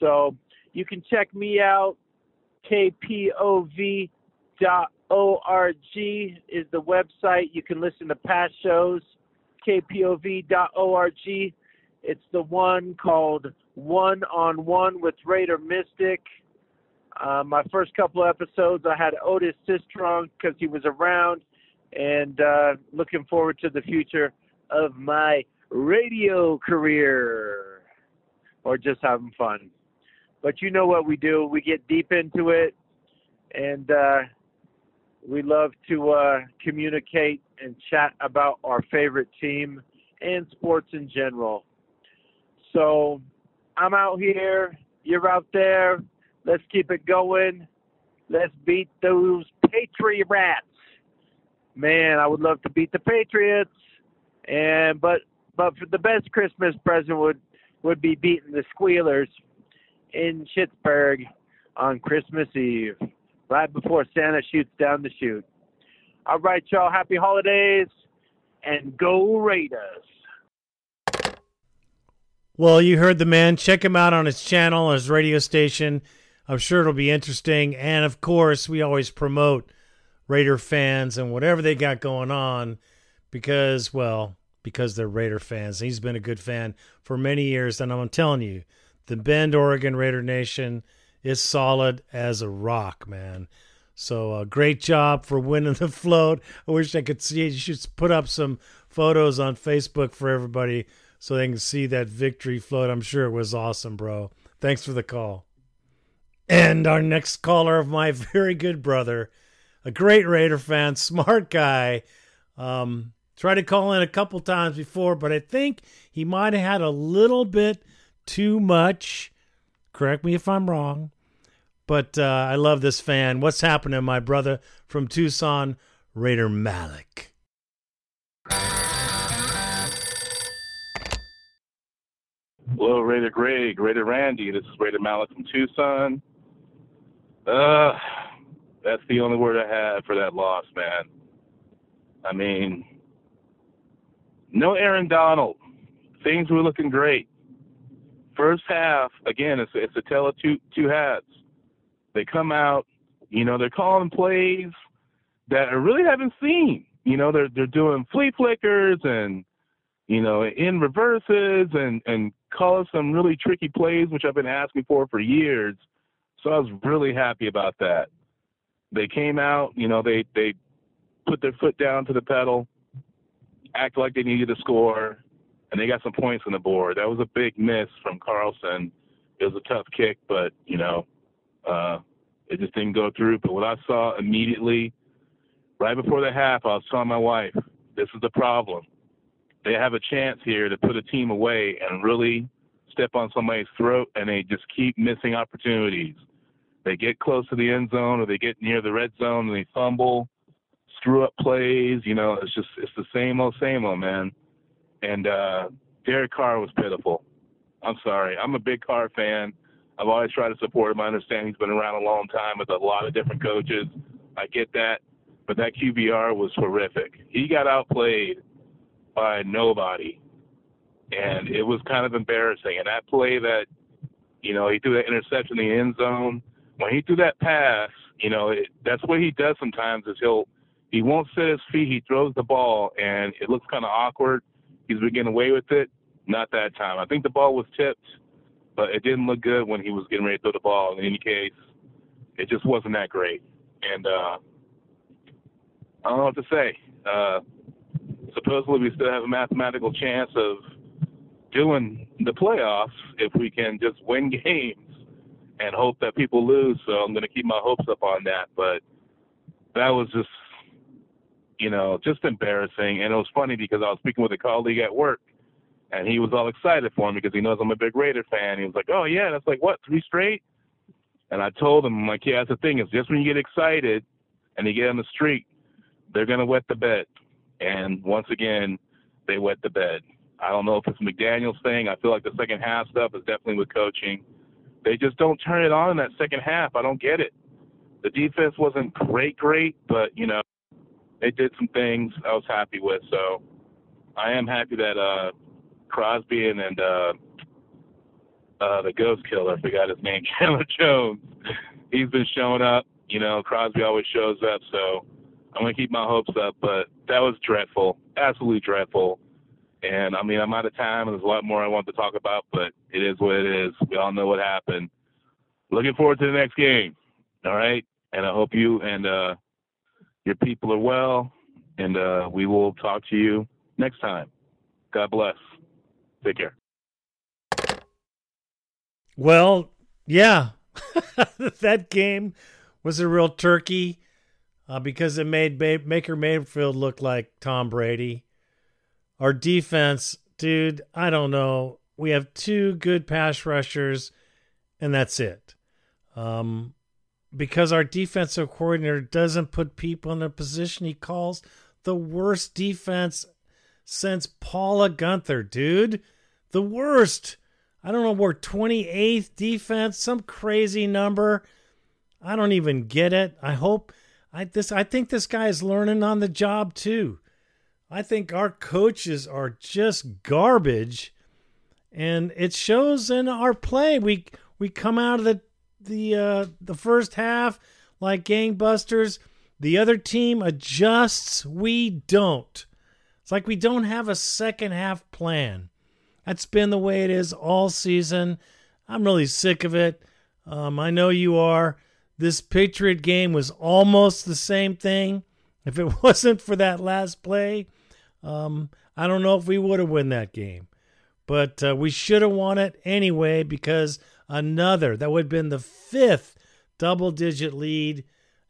[0.00, 0.34] So
[0.72, 1.96] you can check me out.
[2.70, 4.08] KPOV.org
[6.48, 7.50] is the website.
[7.52, 9.02] You can listen to past shows.
[9.66, 11.12] KPOV.org.
[12.04, 16.20] It's the one called One on One with Raider Mystic
[17.20, 21.42] uh, my first couple of episodes, I had Otis Sistrunk because he was around,
[21.92, 24.32] and uh, looking forward to the future
[24.70, 27.82] of my radio career
[28.64, 29.70] or just having fun.
[30.42, 31.46] But you know what we do?
[31.46, 32.74] We get deep into it,
[33.54, 34.18] and uh,
[35.26, 39.82] we love to uh, communicate and chat about our favorite team
[40.20, 41.64] and sports in general.
[42.72, 43.20] So
[43.76, 46.02] I'm out here, you're out there
[46.44, 47.66] Let's keep it going.
[48.28, 50.66] Let's beat those Patriot rats.
[51.74, 53.70] Man, I would love to beat the Patriots.
[54.48, 55.20] And but
[55.56, 57.40] but for the best Christmas present would
[57.82, 59.28] would be beating the Squealers
[60.12, 61.26] in Schittsburg
[61.76, 62.96] on Christmas Eve,
[63.48, 65.44] right before Santa shoots down the chute.
[66.26, 66.90] All right, y'all.
[66.90, 67.88] Happy holidays
[68.62, 70.04] and go Raiders.
[72.56, 73.56] Well, you heard the man.
[73.56, 76.02] Check him out on his channel, on his radio station.
[76.46, 77.74] I'm sure it'll be interesting.
[77.74, 79.72] And of course, we always promote
[80.28, 82.78] Raider fans and whatever they got going on
[83.30, 85.80] because, well, because they're Raider fans.
[85.80, 88.62] He's been a good fan for many years, and I'm telling you,
[89.06, 90.82] the Bend, Oregon Raider Nation
[91.22, 93.48] is solid as a rock, man.
[93.94, 96.42] So uh, great job for winning the float.
[96.66, 97.52] I wish I could see it.
[97.52, 100.86] You should put up some photos on Facebook for everybody
[101.18, 102.90] so they can see that victory float.
[102.90, 104.30] I'm sure it was awesome, bro.
[104.60, 105.46] Thanks for the call.
[106.48, 109.30] And our next caller of my very good brother,
[109.84, 112.02] a great Raider fan, smart guy.
[112.58, 115.80] Um, tried to call in a couple times before, but I think
[116.10, 117.82] he might have had a little bit
[118.26, 119.32] too much.
[119.92, 121.10] Correct me if I'm wrong.
[121.86, 123.40] But uh, I love this fan.
[123.40, 125.76] What's happening, my brother from Tucson,
[126.14, 127.34] Raider Malik?
[132.76, 134.50] Hello, Raider Greg, Raider Randy.
[134.50, 136.22] This is Raider Malik from Tucson.
[137.46, 137.92] Uh,
[138.84, 141.04] that's the only word I have for that loss, man.
[142.24, 142.84] I mean,
[144.52, 145.56] no Aaron Donald.
[146.22, 147.28] Things were looking great.
[148.36, 151.26] First half, again, it's it's a tale of two two halves.
[152.14, 152.86] They come out,
[153.30, 154.70] you know, they're calling plays
[155.48, 156.86] that I really haven't seen.
[157.04, 159.44] You know, they're they're doing flea flickers and
[160.08, 164.84] you know in reverses and and calling some really tricky plays, which I've been asking
[164.86, 165.76] for for years.
[166.42, 168.08] So I was really happy about that.
[168.92, 170.54] They came out, you know, they they
[171.26, 172.66] put their foot down to the pedal,
[173.74, 175.24] act like they needed to score,
[175.72, 176.98] and they got some points on the board.
[176.98, 178.92] That was a big miss from Carlson.
[179.40, 181.06] It was a tough kick, but you know,
[181.68, 181.98] uh,
[182.48, 183.38] it just didn't go through.
[183.38, 184.92] But what I saw immediately,
[185.80, 187.54] right before the half, I was telling my wife,
[187.96, 188.84] "This is the problem.
[189.64, 192.48] They have a chance here to put a team away and really
[192.90, 196.16] step on somebody's throat, and they just keep missing opportunities.
[196.84, 199.56] They get close to the end zone, or they get near the red zone, and
[199.56, 200.28] they fumble,
[200.98, 202.02] screw up plays.
[202.04, 204.32] You know, it's just it's the same old, same old, man."
[205.02, 205.68] And uh,
[206.06, 207.22] Derek Carr was pitiful.
[207.82, 208.36] I'm sorry.
[208.36, 209.52] I'm a big Carr fan.
[209.98, 211.00] I've always tried to support him.
[211.00, 213.86] I understand he's been around a long time with a lot of different coaches.
[214.36, 215.00] I get that.
[215.46, 217.14] But that QBR was horrific.
[217.28, 218.38] He got outplayed
[219.14, 220.18] by nobody.
[221.10, 222.78] And it was kind of embarrassing.
[222.78, 223.66] And that play that,
[224.40, 226.42] you know, he threw that interception in the end zone,
[226.78, 230.46] when he threw that pass, you know, it, that's what he does sometimes is he'll,
[230.90, 231.88] he won't set his feet.
[231.88, 234.42] He throws the ball and it looks kind of awkward.
[234.92, 235.90] He's been getting away with it.
[236.26, 236.98] Not that time.
[236.98, 238.06] I think the ball was tipped
[238.76, 240.98] but it didn't look good when he was getting ready to throw the ball.
[240.98, 241.52] In any case,
[242.38, 243.42] it just wasn't that great.
[243.82, 244.38] And uh,
[246.04, 246.76] I don't know what to say.
[247.06, 247.40] Uh,
[248.34, 250.56] supposedly, we still have a mathematical chance of
[251.52, 252.88] doing the playoffs
[253.18, 254.76] if we can just win games
[255.60, 256.80] and hope that people lose.
[256.86, 258.48] So I'm going to keep my hopes up on that.
[258.56, 258.80] But
[259.74, 260.28] that was just,
[261.58, 263.02] you know, just embarrassing.
[263.02, 265.20] And it was funny because I was speaking with a colleague at work
[265.92, 268.58] and he was all excited for him because he knows I'm a big Raider fan.
[268.58, 270.42] He was like, "Oh yeah, that's like what three straight?"
[271.30, 272.78] And I told him, I'm like, "Yeah, that's the thing.
[272.78, 274.04] Is just when you get excited
[274.56, 275.46] and you get on the street,
[276.12, 277.06] they're gonna wet the bed."
[277.60, 278.78] And once again,
[279.28, 280.00] they wet the bed.
[280.40, 281.88] I don't know if it's McDaniels' thing.
[281.88, 284.24] I feel like the second half stuff is definitely with coaching.
[284.84, 286.74] They just don't turn it on in that second half.
[286.74, 287.32] I don't get it.
[288.02, 290.42] The defense wasn't great, great, but you know,
[291.22, 293.00] they did some things I was happy with.
[293.10, 293.40] So
[294.16, 295.32] I am happy that uh
[295.88, 297.12] Crosby and, and uh,
[298.60, 301.20] uh, the Ghost Killer, I forgot his name, Chandler Jones.
[301.92, 302.86] He's been showing up.
[303.08, 305.04] You know, Crosby always shows up, so
[305.54, 306.56] I'm gonna keep my hopes up.
[306.60, 309.18] But that was dreadful, absolutely dreadful.
[309.82, 311.92] And I mean, I'm out of time, and there's a lot more I want to
[311.92, 313.74] talk about, but it is what it is.
[313.90, 314.88] We all know what happened.
[315.70, 316.96] Looking forward to the next game.
[317.44, 319.34] All right, and I hope you and uh,
[320.24, 321.32] your people are well,
[321.78, 323.46] and uh, we will talk to you
[323.78, 324.30] next time.
[324.92, 325.36] God bless.
[326.24, 326.54] Take care.
[329.16, 329.70] Well,
[330.06, 330.50] yeah,
[331.60, 332.34] that game
[332.82, 334.00] was a real turkey
[334.68, 338.24] uh, because it made Baker Mayfield look like Tom Brady.
[339.20, 341.78] Our defense, dude, I don't know.
[341.96, 344.12] We have two good pass rushers,
[344.80, 345.54] and that's it.
[346.16, 346.74] Um,
[347.36, 351.42] because our defensive coordinator doesn't put people in the position he calls
[351.84, 353.26] the worst defense
[353.84, 356.00] since Paula Guenther, dude.
[356.50, 357.36] The worst.
[357.82, 361.42] I don't know, we're 28th defense, some crazy number.
[362.22, 363.36] I don't even get it.
[363.42, 363.92] I hope
[364.32, 367.18] I this I think this guy is learning on the job too.
[367.90, 371.12] I think our coaches are just garbage
[371.90, 373.98] and it shows in our play.
[373.98, 374.26] We
[374.58, 375.40] we come out of the
[375.84, 377.58] the uh the first half
[378.00, 379.18] like gangbusters.
[379.60, 382.66] The other team adjusts, we don't.
[383.22, 385.70] It's like we don't have a second half plan.
[386.26, 388.38] That's been the way it is all season.
[388.88, 390.02] I'm really sick of it.
[390.46, 391.76] Um, I know you are.
[392.18, 395.22] This Patriot game was almost the same thing.
[395.64, 397.68] If it wasn't for that last play,
[398.22, 400.66] um, I don't know if we would have won that game.
[401.26, 404.00] But uh, we should have won it anyway because
[404.32, 406.36] another, that would have been the fifth
[406.78, 408.02] double digit lead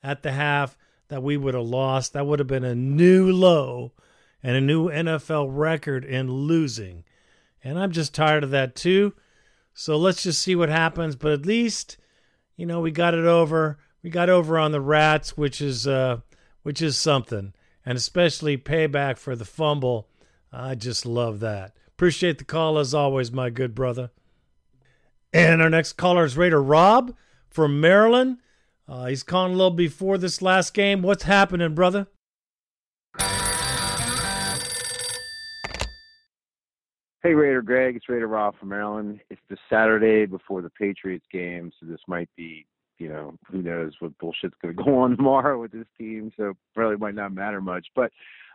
[0.02, 0.78] at the half
[1.08, 2.12] that we would have lost.
[2.12, 3.92] That would have been a new low
[4.42, 7.04] and a new NFL record in losing.
[7.62, 9.12] And I'm just tired of that too.
[9.74, 11.16] So let's just see what happens.
[11.16, 11.96] But at least,
[12.56, 13.78] you know, we got it over.
[14.02, 16.18] We got over on the rats, which is uh,
[16.62, 17.54] which is something,
[17.84, 20.08] and especially payback for the fumble.
[20.52, 21.74] I just love that.
[21.88, 24.10] Appreciate the call as always, my good brother.
[25.32, 27.14] And our next caller is Raider Rob
[27.48, 28.38] from Maryland.
[28.86, 31.00] Uh, he's calling a little before this last game.
[31.00, 32.08] What's happening, brother?
[37.22, 37.96] Hey, Raider Greg.
[37.96, 39.20] It's Raider Rob from Maryland.
[39.30, 42.66] It's the Saturday before the Patriots game, so this might be,
[42.98, 46.52] you know, who knows what bullshit's going to go on tomorrow with this team, so
[46.74, 47.86] probably might not matter much.
[47.94, 48.10] But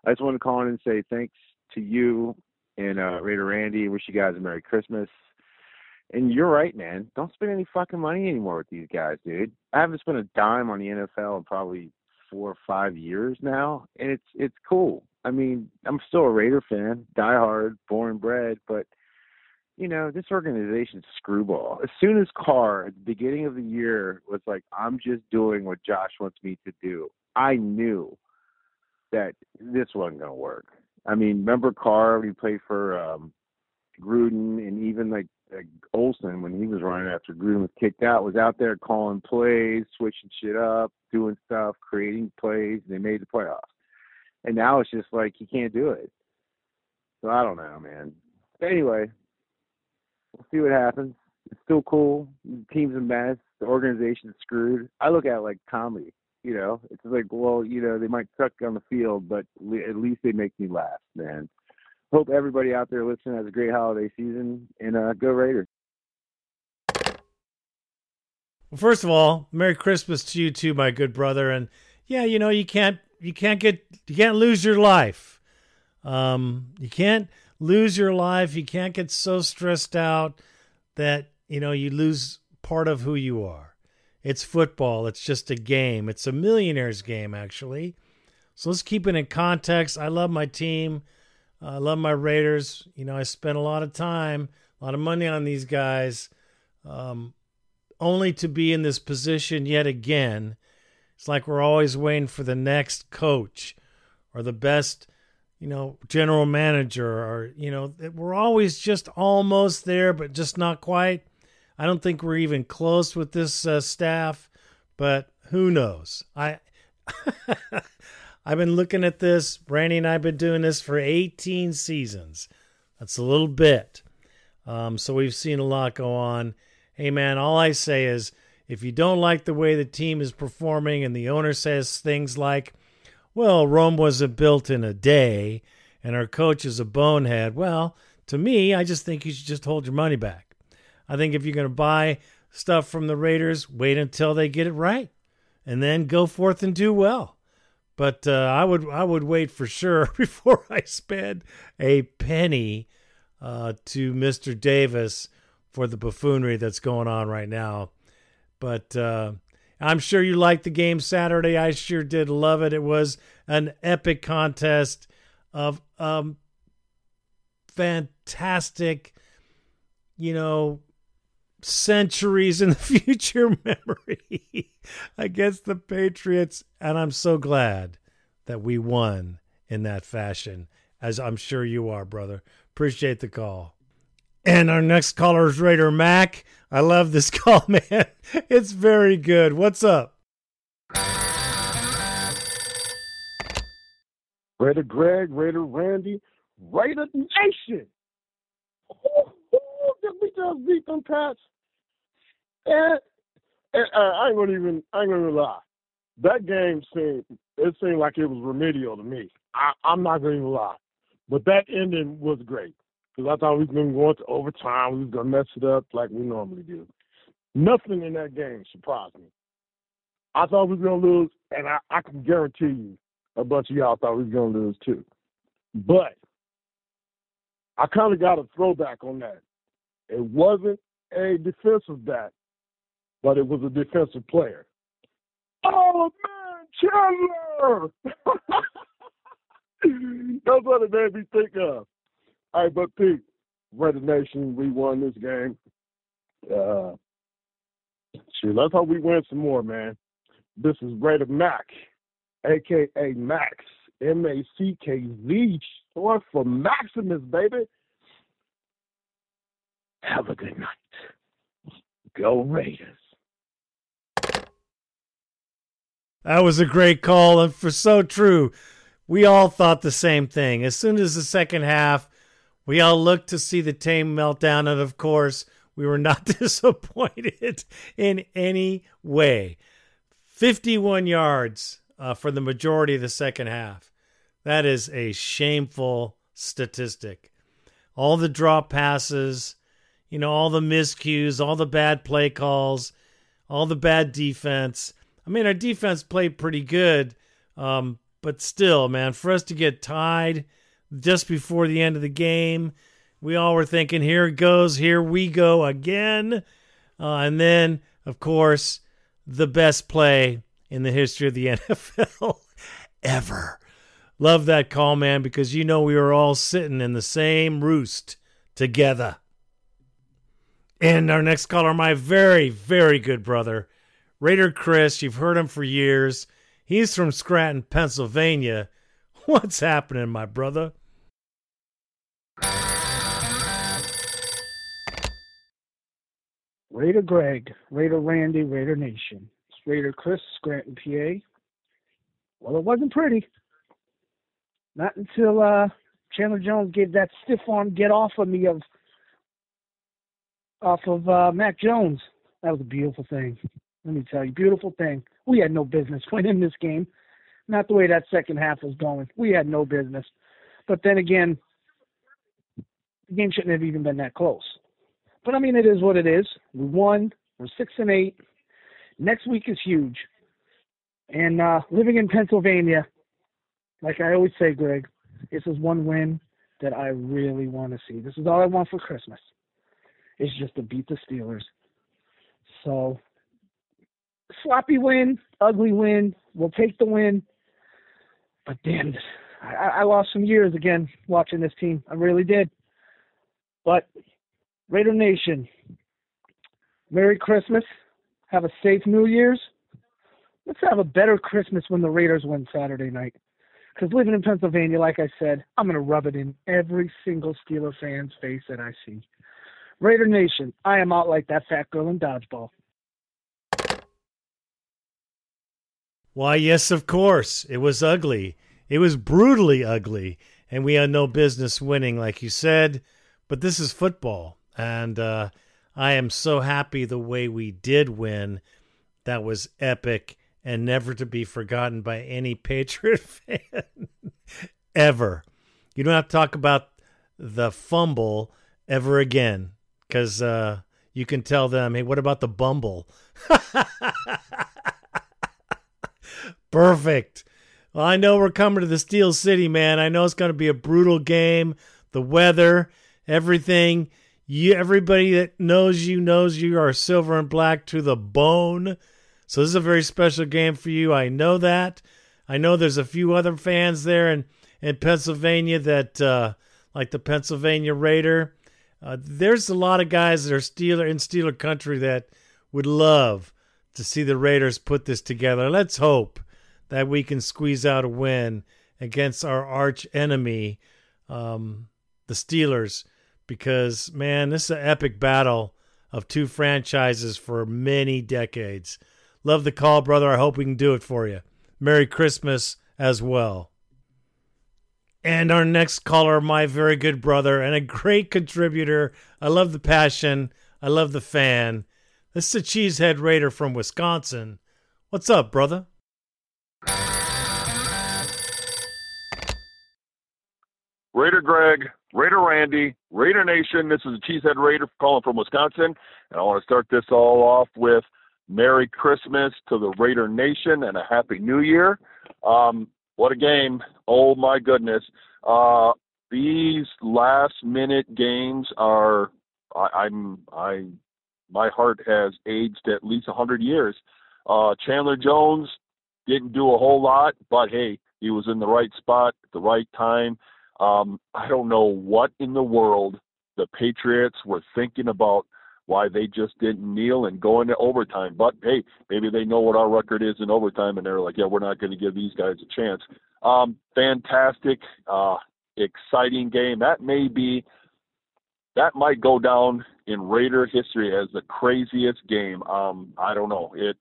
[0.05, 1.33] I just want to call in and say thanks
[1.73, 2.35] to you
[2.77, 3.87] and uh, Raider Randy.
[3.87, 5.09] Wish you guys a Merry Christmas.
[6.13, 7.11] And you're right, man.
[7.15, 9.51] Don't spend any fucking money anymore with these guys, dude.
[9.73, 11.91] I haven't spent a dime on the NFL in probably
[12.29, 15.03] four or five years now, and it's it's cool.
[15.25, 18.85] I mean, I'm still a Raider fan, diehard, born and bred, but
[19.77, 21.79] you know, this organization's screwball.
[21.83, 25.65] As soon as Carr at the beginning of the year was like, I'm just doing
[25.65, 28.17] what Josh wants me to do, I knew
[29.11, 30.65] that this wasn't gonna work.
[31.05, 33.33] I mean, remember Carr when he played for um
[34.01, 35.27] Gruden and even like, like
[35.93, 39.83] Olson when he was running after Gruden was kicked out was out there calling plays,
[39.97, 43.59] switching shit up, doing stuff, creating plays, they made the playoffs.
[44.43, 46.11] And now it's just like he can't do it.
[47.21, 48.11] So I don't know, man.
[48.59, 49.09] But anyway,
[50.33, 51.15] we'll see what happens.
[51.49, 52.27] It's still cool.
[52.45, 53.37] The team's a mess.
[53.59, 54.89] The organization's screwed.
[54.99, 56.13] I look at it like comedy.
[56.43, 59.45] You know, it's like, well, you know, they might suck on the field, but
[59.87, 61.49] at least they make me laugh, man
[62.11, 65.67] hope everybody out there listening has a great holiday season and uh, go Raiders.
[68.69, 71.51] Well, first of all, Merry Christmas to you too, my good brother.
[71.51, 71.69] And
[72.05, 75.41] yeah, you know, you can't you can't get you can't lose your life.
[76.03, 77.29] Um, you can't
[77.59, 78.55] lose your life.
[78.55, 80.39] You can't get so stressed out
[80.95, 83.75] that you know you lose part of who you are.
[84.23, 85.07] It's football.
[85.07, 86.09] It's just a game.
[86.09, 87.95] It's a millionaire's game, actually.
[88.55, 89.97] So let's keep it in context.
[89.97, 91.03] I love my team.
[91.61, 92.87] I love my Raiders.
[92.95, 94.49] You know, I spent a lot of time,
[94.81, 96.29] a lot of money on these guys,
[96.85, 97.33] um,
[97.99, 100.55] only to be in this position yet again.
[101.15, 103.75] It's like we're always waiting for the next coach
[104.35, 105.07] or the best,
[105.59, 110.79] you know, general manager, or, you know, we're always just almost there, but just not
[110.79, 111.23] quite.
[111.79, 114.49] I don't think we're even close with this uh, staff,
[114.95, 116.23] but who knows?
[116.35, 116.59] I.
[118.49, 119.59] I've been looking at this.
[119.67, 122.47] Randy and I have been doing this for 18 seasons.
[122.97, 124.03] That's a little bit.
[124.65, 126.55] Um, so we've seen a lot go on.
[126.93, 128.31] Hey, man, all I say is
[128.69, 132.37] if you don't like the way the team is performing and the owner says things
[132.37, 132.73] like,
[133.35, 135.61] well, Rome wasn't built in a day
[136.01, 139.65] and our coach is a bonehead, well, to me, I just think you should just
[139.65, 140.55] hold your money back.
[141.09, 142.19] I think if you're going to buy
[142.49, 145.09] stuff from the Raiders, wait until they get it right
[145.65, 147.36] and then go forth and do well.
[147.97, 151.43] But uh, I would I would wait for sure before I spend
[151.79, 152.87] a penny
[153.41, 154.57] uh, to Mr.
[154.57, 155.27] Davis
[155.73, 157.89] for the buffoonery that's going on right now.
[158.59, 159.33] But uh,
[159.81, 161.57] I'm sure you liked the game Saturday.
[161.57, 162.73] I sure did love it.
[162.73, 163.17] It was
[163.47, 165.07] an epic contest
[165.53, 166.37] of um,
[167.67, 169.13] fantastic,
[170.17, 170.79] you know,
[171.61, 174.71] centuries in the future memory
[175.17, 176.63] against the Patriots.
[176.79, 177.97] And I'm so glad
[178.45, 180.67] that we won in that fashion,
[181.01, 182.43] as I'm sure you are, brother.
[182.71, 183.75] Appreciate the call.
[184.45, 186.45] And our next caller is Raider Mac.
[186.71, 188.05] I love this call, man.
[188.49, 189.53] It's very good.
[189.53, 190.17] What's up?
[194.59, 196.21] Raider Greg, Raider Randy,
[196.59, 197.87] Raider Nation.
[198.91, 199.31] Ooh,
[200.21, 201.39] we just beat them Pats?
[202.65, 202.99] And,
[203.73, 205.59] and uh, I ain't gonna even I ain't gonna lie.
[206.21, 207.25] That game seemed
[207.57, 209.29] it seemed like it was remedial to me.
[209.53, 210.75] I, I'm not gonna even lie,
[211.29, 212.75] but that ending was great
[213.15, 214.93] because I thought we was gonna go overtime.
[214.93, 216.85] We was gonna mess it up like we normally do.
[217.55, 219.25] Nothing in that game surprised me.
[220.35, 222.97] I thought we was gonna lose, and I, I can guarantee you,
[223.35, 225.03] a bunch of y'all thought we was gonna lose too.
[225.73, 226.15] But
[227.77, 229.41] I kind of got a throwback on that.
[230.09, 230.79] It wasn't
[231.11, 232.31] a defensive back,
[233.23, 234.65] but it was a defensive player.
[235.65, 237.91] Oh man, Chandler!
[240.45, 241.85] That's what it made me think of.
[242.53, 243.21] All right, but Pete,
[243.75, 245.57] Raider Nation, we won this game.
[246.45, 246.93] Uh,
[248.41, 249.97] shoot, let's hope we win some more, man.
[250.55, 251.65] This is Raider Mac,
[252.45, 253.57] aka Max,
[254.01, 255.59] M A C K Z,
[255.93, 257.65] short for Maximus, baby.
[260.01, 260.67] Have a good night.
[262.15, 262.97] Go Raiders.
[266.23, 268.51] That was a great call, and for so true.
[269.07, 270.63] We all thought the same thing.
[270.65, 272.09] As soon as the second half,
[272.65, 275.45] we all looked to see the team meltdown, and of course,
[275.77, 277.63] we were not disappointed
[277.95, 279.57] in any way.
[280.25, 283.91] 51 yards uh, for the majority of the second half.
[284.43, 287.31] That is a shameful statistic.
[287.95, 289.55] All the drop passes,
[290.09, 292.93] you know, all the miscues, all the bad play calls,
[293.49, 294.93] all the bad defense.
[295.25, 297.15] I mean, our defense played pretty good,
[297.55, 300.45] um, but still, man, for us to get tied
[300.97, 302.71] just before the end of the game,
[303.19, 306.43] we all were thinking, here it goes, here we go again.
[306.99, 308.79] Uh, and then, of course,
[309.25, 312.37] the best play in the history of the NFL
[313.03, 313.59] ever.
[314.19, 318.17] Love that call, man, because you know we were all sitting in the same roost
[318.55, 319.17] together.
[320.79, 323.67] And our next caller, my very, very good brother,
[324.19, 325.01] Raider Chris.
[325.01, 326.27] You've heard him for years.
[326.63, 328.69] He's from Scranton, Pennsylvania.
[329.25, 330.73] What's happening, my brother?
[336.71, 339.27] Raider Greg, Raider Randy, Raider Nation.
[339.49, 341.25] It's Raider Chris, Scranton, PA.
[342.39, 343.27] Well, it wasn't pretty.
[344.75, 345.69] Not until uh,
[346.15, 348.61] Chandler Jones gave that stiff arm get off of me of
[350.61, 351.99] off of uh, Mac Jones.
[352.43, 353.37] That was a beautiful thing.
[353.85, 355.03] Let me tell you, beautiful thing.
[355.25, 356.87] We had no business winning this game.
[357.47, 359.07] Not the way that second half was going.
[359.15, 360.05] We had no business.
[360.67, 361.37] But then again,
[363.09, 364.43] the game shouldn't have even been that close.
[365.23, 366.27] But I mean, it is what it is.
[366.53, 367.13] We won.
[367.39, 368.15] We're six and eight.
[368.99, 369.97] Next week is huge.
[371.09, 372.85] And uh, living in Pennsylvania,
[373.81, 374.87] like I always say, Greg,
[375.31, 376.19] this is one win
[376.61, 377.99] that I really want to see.
[377.99, 379.19] This is all I want for Christmas.
[380.19, 381.43] Is just to beat the Steelers.
[382.63, 382.99] So
[384.43, 386.15] sloppy win, ugly win.
[386.33, 387.21] We'll take the win.
[388.45, 388.93] But damn,
[389.41, 391.83] I, I lost some years again watching this team.
[391.89, 392.49] I really did.
[393.63, 393.87] But
[394.69, 395.47] Raider Nation,
[396.89, 397.63] Merry Christmas.
[398.27, 399.39] Have a safe New Year's.
[400.45, 403.15] Let's have a better Christmas when the Raiders win Saturday night.
[403.73, 407.35] Because living in Pennsylvania, like I said, I'm going to rub it in every single
[407.45, 409.01] Steeler fan's face that I see.
[409.79, 412.49] Raider Nation, I am out like that fat girl in dodgeball.
[416.13, 417.43] Why, yes, of course.
[417.43, 418.37] It was ugly.
[418.69, 420.17] It was brutally ugly.
[420.49, 422.81] And we had no business winning, like you said.
[423.27, 424.39] But this is football.
[424.57, 425.29] And uh,
[425.75, 428.41] I am so happy the way we did win.
[429.03, 433.87] That was epic and never to be forgotten by any Patriot fan
[434.75, 435.23] ever.
[435.75, 436.69] You don't have to talk about
[437.19, 438.33] the fumble
[438.67, 439.51] ever again
[439.87, 440.61] because uh,
[440.93, 442.87] you can tell them, hey, what about the bumble?
[446.51, 447.23] Perfect.
[447.73, 449.79] Well, I know we're coming to the Steel City, man.
[449.79, 451.55] I know it's going to be a brutal game.
[451.91, 452.71] The weather,
[453.07, 453.89] everything.
[454.25, 458.77] You, everybody that knows you knows you are silver and black to the bone.
[459.25, 460.93] So this is a very special game for you.
[460.93, 461.81] I know that.
[462.27, 464.25] I know there's a few other fans there in
[464.61, 466.33] in Pennsylvania that uh,
[466.73, 468.35] like the Pennsylvania Raider.
[468.81, 472.09] Uh, there's a lot of guys that are Steeler in Steeler country that
[472.51, 473.33] would love
[473.73, 475.49] to see the Raiders put this together.
[475.49, 476.19] Let's hope
[476.69, 478.43] that we can squeeze out a win
[478.79, 480.59] against our arch enemy,
[481.09, 481.67] um,
[482.07, 482.83] the Steelers,
[483.25, 485.53] because man, this is an epic battle
[485.91, 488.77] of two franchises for many decades.
[489.23, 490.11] Love the call, brother.
[490.11, 491.21] I hope we can do it for you.
[491.59, 493.51] Merry Christmas as well.
[495.03, 498.93] And our next caller, my very good brother and a great contributor.
[499.21, 500.31] I love the passion.
[500.61, 501.65] I love the fan.
[502.13, 504.39] This is a Cheesehead Raider from Wisconsin.
[504.89, 505.67] What's up, brother?
[510.93, 513.69] Raider Greg, Raider Randy, Raider Nation.
[513.69, 515.75] This is a Cheesehead Raider calling from Wisconsin,
[516.09, 517.83] and I want to start this all off with
[518.27, 521.79] Merry Christmas to the Raider Nation and a Happy New Year.
[522.25, 522.67] Um,
[522.97, 523.63] what a game!
[523.87, 524.83] Oh my goodness!
[525.23, 525.71] Uh,
[526.11, 529.11] these last minute games are,
[529.55, 530.65] I, I'm, I,
[531.31, 533.75] my heart has aged at least a hundred years.
[534.27, 535.49] Uh, Chandler Jones
[536.05, 539.39] didn't do a whole lot, but hey, he was in the right spot at the
[539.39, 540.17] right time.
[540.59, 542.99] Um, I don't know what in the world
[543.35, 545.25] the Patriots were thinking about
[545.67, 548.15] why they just didn't kneel and go into overtime.
[548.17, 551.25] But hey, maybe they know what our record is in overtime, and they're like, yeah,
[551.25, 552.81] we're not going to give these guys a chance.
[553.21, 555.17] Um, fantastic, uh,
[555.57, 556.59] exciting game.
[556.59, 557.43] That may be,
[558.55, 562.41] that might go down in Raider history as the craziest game.
[562.43, 563.51] Um, I don't know.
[563.55, 563.77] It,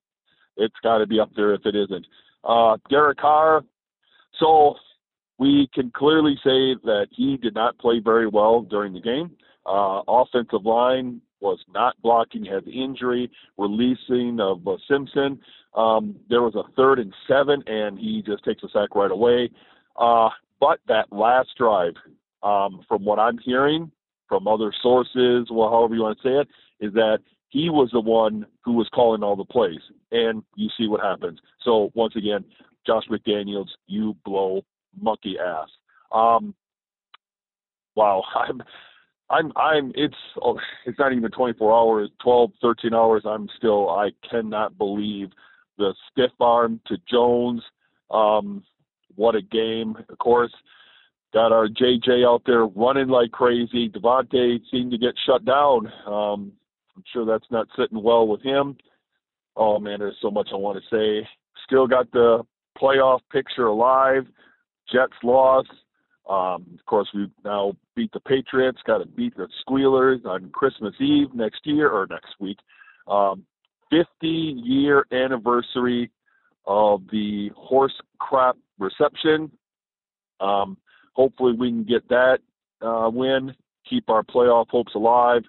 [0.56, 2.06] it's got to be up there if it isn't.
[2.44, 3.62] Uh, Derek Carr.
[4.40, 4.74] So
[5.38, 9.30] we can clearly say that he did not play very well during the game.
[9.64, 15.38] Uh, offensive line was not blocking, had injury, releasing of uh, Simpson.
[15.74, 19.50] Um, there was a third and seven, and he just takes a sack right away.
[19.96, 20.28] Uh,
[20.60, 21.94] but that last drive,
[22.42, 23.90] um, from what I'm hearing
[24.28, 26.48] from other sources, well, however you want to say it,
[26.80, 27.18] is that
[27.48, 29.80] he was the one who was calling all the plays,
[30.10, 31.38] and you see what happens.
[31.62, 32.44] So once again,
[32.86, 34.62] Josh McDaniels, you blow
[35.00, 35.68] monkey ass.
[36.12, 36.54] Um,
[37.94, 38.62] wow, I'm
[39.28, 43.22] I'm I'm it's oh, it's not even 24 hours, 12, 13 hours.
[43.26, 45.30] I'm still I cannot believe
[45.78, 47.62] the stiff arm to Jones.
[48.10, 48.62] Um,
[49.16, 49.96] what a game!
[50.08, 50.52] Of course,
[51.34, 53.88] got our JJ out there running like crazy.
[53.88, 55.90] Davante seemed to get shut down.
[56.06, 56.52] Um,
[56.96, 58.76] I'm sure that's not sitting well with him.
[59.56, 61.28] Oh man, there's so much I want to say.
[61.66, 62.42] Still got the
[62.80, 64.26] playoff picture alive.
[64.92, 65.68] Jets lost.
[66.28, 68.78] Um, of course, we now beat the Patriots.
[68.84, 72.58] Got to beat the Squealers on Christmas Eve next year or next week.
[73.06, 73.44] Um,
[73.90, 76.10] 50 year anniversary
[76.66, 79.50] of the horse crap reception.
[80.40, 80.76] Um,
[81.14, 82.38] hopefully, we can get that
[82.82, 83.54] uh, win,
[83.88, 85.42] keep our playoff hopes alive.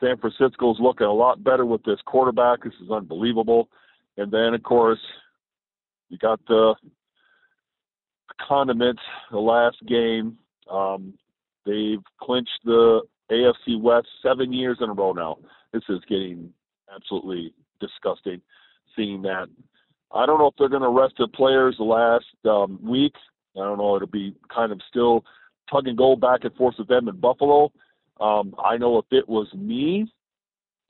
[0.00, 2.62] San Francisco's looking a lot better with this quarterback.
[2.62, 3.68] This is unbelievable.
[4.16, 4.98] And then, of course,
[6.08, 6.74] you got the
[8.46, 8.98] condiment
[9.30, 10.36] the last game.
[10.70, 11.14] Um,
[11.64, 15.38] they've clinched the AFC West seven years in a row now.
[15.72, 16.52] This is getting
[16.94, 18.40] absolutely disgusting
[18.94, 19.46] seeing that.
[20.14, 23.14] I don't know if they're going to rest the players the last um, week.
[23.56, 23.96] I don't know.
[23.96, 25.24] It'll be kind of still
[25.70, 27.72] tug and go back and forth with them in Buffalo.
[28.20, 30.12] Um, I know if it was me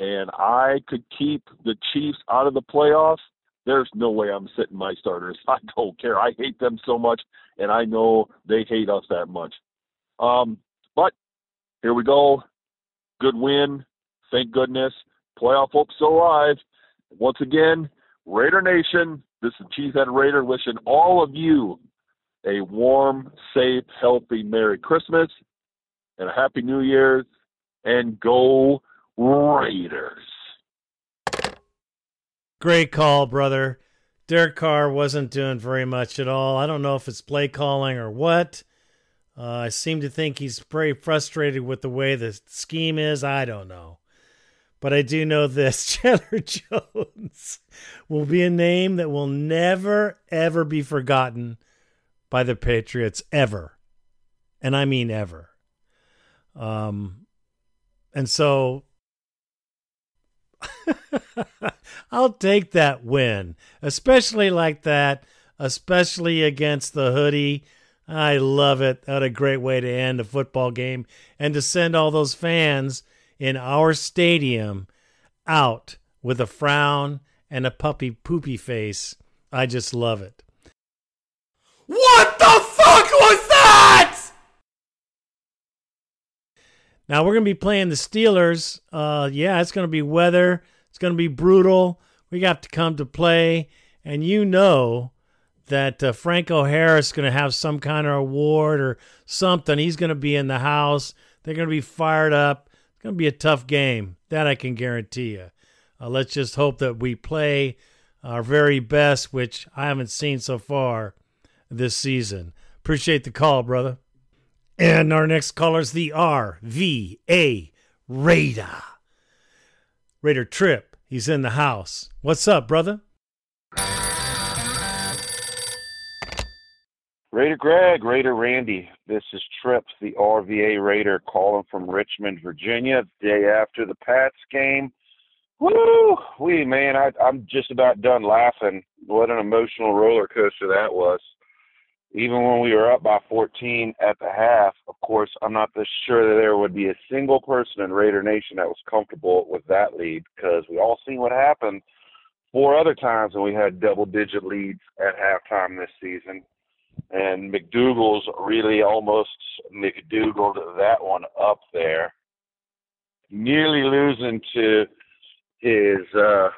[0.00, 3.18] and I could keep the Chiefs out of the playoffs,
[3.66, 5.38] there's no way I'm sitting my starters.
[5.48, 6.18] I don't care.
[6.18, 7.20] I hate them so much,
[7.58, 9.54] and I know they hate us that much.
[10.18, 10.58] Um,
[10.94, 11.12] but
[11.82, 12.42] here we go.
[13.20, 13.84] Good win.
[14.30, 14.92] Thank goodness.
[15.40, 16.56] Playoff hopes still alive.
[17.18, 17.88] Once again,
[18.26, 21.78] Raider Nation, this is Cheesehead Raider wishing all of you
[22.46, 25.28] a warm, safe, healthy Merry Christmas
[26.18, 27.26] and a Happy New Year's.
[27.84, 28.80] And go
[29.16, 30.22] Raiders.
[32.62, 33.80] Great call, brother.
[34.28, 36.56] Derek Carr wasn't doing very much at all.
[36.56, 38.62] I don't know if it's play calling or what.
[39.36, 43.24] Uh, I seem to think he's very frustrated with the way the scheme is.
[43.24, 43.98] I don't know.
[44.78, 47.58] But I do know this Chandler Jones
[48.08, 51.58] will be a name that will never, ever be forgotten
[52.30, 53.76] by the Patriots, ever.
[54.60, 55.50] And I mean ever.
[56.54, 57.26] Um,
[58.14, 58.84] and so
[62.12, 65.24] I'll take that win, especially like that,
[65.58, 67.64] especially against the hoodie.
[68.06, 69.02] I love it.
[69.06, 71.06] What a great way to end a football game
[71.38, 73.02] and to send all those fans
[73.38, 74.86] in our stadium
[75.46, 77.20] out with a frown
[77.50, 79.14] and a puppy poopy face.
[79.52, 80.42] I just love it.
[81.86, 82.71] What the fuck
[87.08, 88.80] Now we're going to be playing the Steelers.
[88.92, 90.62] Uh, yeah, it's going to be weather.
[90.90, 92.00] It's going to be brutal.
[92.30, 93.68] We got to come to play,
[94.04, 95.12] and you know
[95.66, 99.78] that uh, Franco Harris is going to have some kind of award or something.
[99.78, 101.14] He's going to be in the house.
[101.42, 102.68] They're going to be fired up.
[102.94, 104.16] It's going to be a tough game.
[104.28, 105.50] That I can guarantee you.
[106.00, 107.76] Uh, let's just hope that we play
[108.24, 111.14] our very best, which I haven't seen so far
[111.70, 112.52] this season.
[112.78, 113.98] Appreciate the call, brother.
[114.82, 117.70] And our next caller is the RVA
[118.08, 118.82] Raider.
[120.20, 120.96] Raider Trip.
[121.06, 122.08] He's in the house.
[122.20, 123.00] What's up, brother?
[127.30, 128.90] Raider Greg, Raider Randy.
[129.06, 134.34] This is Trip, the RVA Raider, calling from Richmond, Virginia, the day after the Pats
[134.50, 134.92] game.
[135.60, 136.16] Woo!
[136.40, 138.82] Wee, man, I, I'm just about done laughing.
[139.06, 141.20] What an emotional roller coaster that was.
[142.14, 145.86] Even when we were up by 14 at the half, of course, I'm not the
[146.06, 149.66] sure that there would be a single person in Raider Nation that was comfortable with
[149.68, 151.80] that lead because we all seen what happened
[152.52, 156.42] four other times when we had double digit leads at halftime this season.
[157.10, 159.30] And McDougal's really almost
[159.74, 162.12] McDougaled that one up there.
[163.30, 164.84] Nearly losing to
[165.58, 166.48] his uh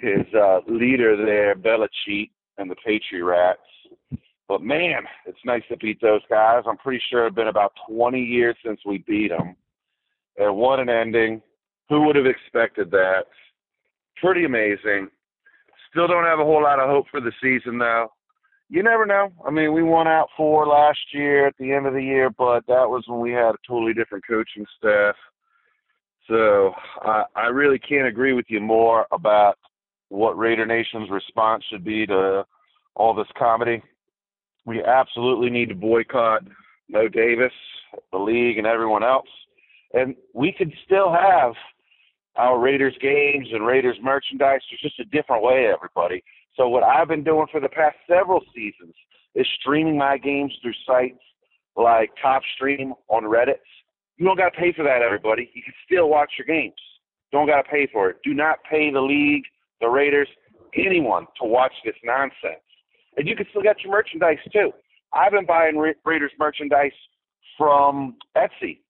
[0.00, 3.60] his uh leader there, Belichick and the Patriot Rats.
[4.48, 6.64] But man, it's nice to beat those guys.
[6.66, 9.56] I'm pretty sure it's been about 20 years since we beat them.
[10.36, 11.40] And what an ending.
[11.88, 13.24] Who would have expected that?
[14.20, 15.08] Pretty amazing.
[15.90, 18.08] Still don't have a whole lot of hope for the season, though.
[18.68, 19.30] You never know.
[19.46, 22.66] I mean, we won out four last year at the end of the year, but
[22.66, 25.14] that was when we had a totally different coaching staff.
[26.28, 26.72] So
[27.02, 29.58] I, I really can't agree with you more about
[30.08, 32.44] what Raider Nation's response should be to
[32.94, 33.82] all this comedy.
[34.66, 36.42] We absolutely need to boycott
[36.88, 37.52] Mo Davis,
[38.12, 39.28] the league, and everyone else.
[39.92, 41.52] And we could still have
[42.36, 44.60] our Raiders games and Raiders merchandise.
[44.70, 46.22] There's just a different way, everybody.
[46.56, 48.94] So what I've been doing for the past several seasons
[49.34, 51.20] is streaming my games through sites
[51.76, 53.60] like Top Stream on Reddit.
[54.16, 55.50] You don't got to pay for that, everybody.
[55.54, 56.74] You can still watch your games.
[57.32, 58.18] Don't got to pay for it.
[58.22, 59.42] Do not pay the league,
[59.80, 60.28] the Raiders,
[60.76, 62.63] anyone to watch this nonsense.
[63.16, 64.72] And you can still get your merchandise too.
[65.12, 66.92] I've been buying Ra- Raiders merchandise
[67.56, 68.80] from Etsy,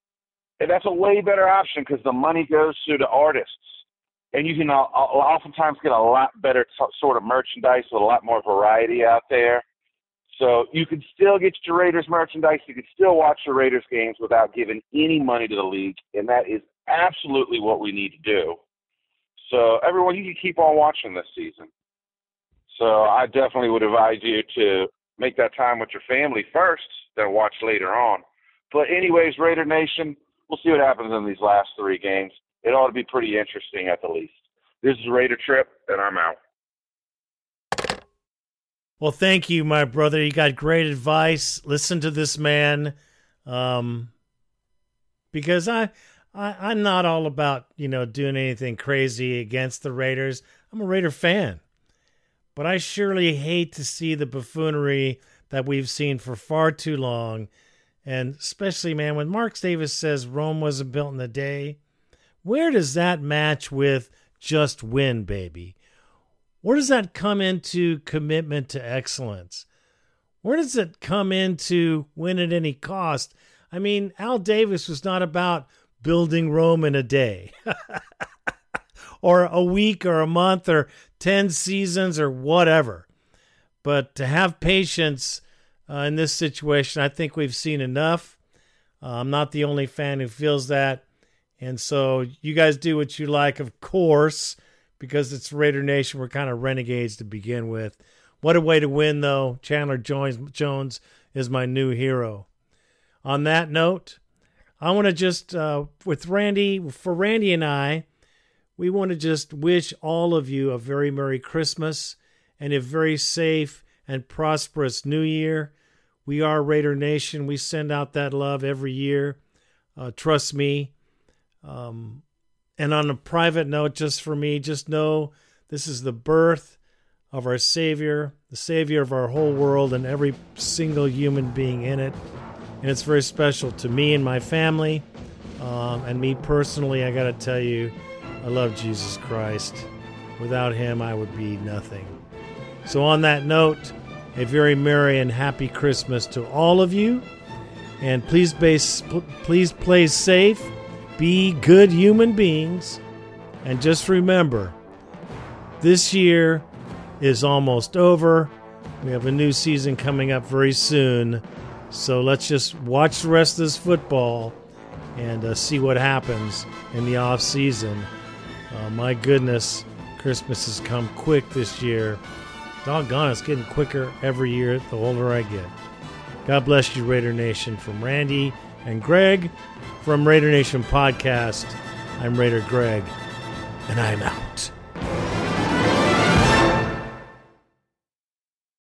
[0.59, 3.51] and that's a way better option because the money goes to the artists,
[4.33, 8.05] and you can uh, oftentimes get a lot better t- sort of merchandise with a
[8.05, 9.63] lot more variety out there.
[10.39, 12.59] So you can still get your Raiders merchandise.
[12.67, 16.27] You can still watch your Raiders games without giving any money to the league, and
[16.27, 18.55] that is absolutely what we need to do.
[19.51, 21.67] So everyone, you can keep on watching this season.
[22.77, 24.87] So I definitely would advise you to
[25.17, 26.83] make that time with your family first,
[27.15, 28.21] then watch later on.
[28.71, 30.17] But anyways, Raider Nation,
[30.49, 32.33] we'll see what happens in these last three games.
[32.63, 34.33] It ought to be pretty interesting at the least.
[34.81, 36.35] This is Raider Trip, and I'm out.
[38.99, 40.21] Well, thank you, my brother.
[40.21, 41.61] You got great advice.
[41.65, 42.93] Listen to this man,
[43.45, 44.09] um,
[45.31, 45.89] because I,
[46.33, 50.43] I, I'm not all about you know doing anything crazy against the Raiders.
[50.71, 51.59] I'm a Raider fan,
[52.55, 55.19] but I surely hate to see the buffoonery
[55.49, 57.49] that we've seen for far too long,
[58.05, 61.77] and especially, man, when Mark Davis says Rome wasn't built in a day,
[62.43, 64.09] where does that match with
[64.39, 65.75] just win, baby?
[66.61, 69.65] Where does that come into commitment to excellence?
[70.41, 73.33] Where does it come into win at any cost?
[73.71, 75.67] I mean, Al Davis was not about
[76.03, 77.51] building Rome in a day
[79.21, 80.87] or a week or a month or
[81.19, 83.07] 10 seasons or whatever.
[83.83, 85.41] But to have patience
[85.89, 88.37] uh, in this situation, I think we've seen enough.
[89.01, 91.03] Uh, I'm not the only fan who feels that.
[91.61, 94.57] And so you guys do what you like, of course
[94.99, 96.19] because it's Raider Nation.
[96.19, 97.97] We're kind of renegades to begin with.
[98.41, 99.59] What a way to win, though.
[99.61, 100.99] Chandler Jones,
[101.33, 102.47] is my new hero.
[103.23, 104.19] On that note,
[104.79, 108.05] I want to just, uh, with Randy, for Randy and I,
[108.77, 112.15] we want to just wish all of you a very Merry Christmas
[112.59, 115.73] and a very safe and prosperous New Year.
[116.25, 117.47] We are Raider Nation.
[117.47, 119.37] We send out that love every year.
[119.97, 120.93] Uh, trust me.
[121.63, 122.23] Um,
[122.77, 125.31] and on a private note, just for me, just know
[125.69, 126.77] this is the birth
[127.31, 131.99] of our Savior, the Savior of our whole world and every single human being in
[131.99, 132.13] it.
[132.81, 135.01] And it's very special to me and my family.
[135.61, 137.91] Um, and me personally, I got to tell you,
[138.45, 139.75] I love Jesus Christ.
[140.39, 142.07] Without him, I would be nothing.
[142.85, 143.91] So, on that note,
[144.37, 147.21] a very merry and happy Christmas to all of you.
[148.01, 149.01] And please, base,
[149.43, 150.61] please play safe
[151.17, 152.99] be good human beings.
[153.63, 154.73] And just remember,
[155.81, 156.63] this year
[157.21, 158.49] is almost over.
[159.03, 161.41] We have a new season coming up very soon.
[161.89, 164.53] So let's just watch the rest of this football
[165.17, 168.03] and uh, see what happens in the off season.
[168.75, 169.85] Uh, my goodness,
[170.17, 172.19] Christmas has come quick this year.
[172.83, 175.65] Doggone, it's getting quicker every year the older I get.
[176.45, 177.77] God bless you, Raider Nation.
[177.77, 178.53] From Randy
[178.85, 179.49] and Greg,
[180.03, 181.65] from Raider Nation Podcast,
[182.19, 183.03] I'm Raider Greg,
[183.89, 184.34] and I'm out.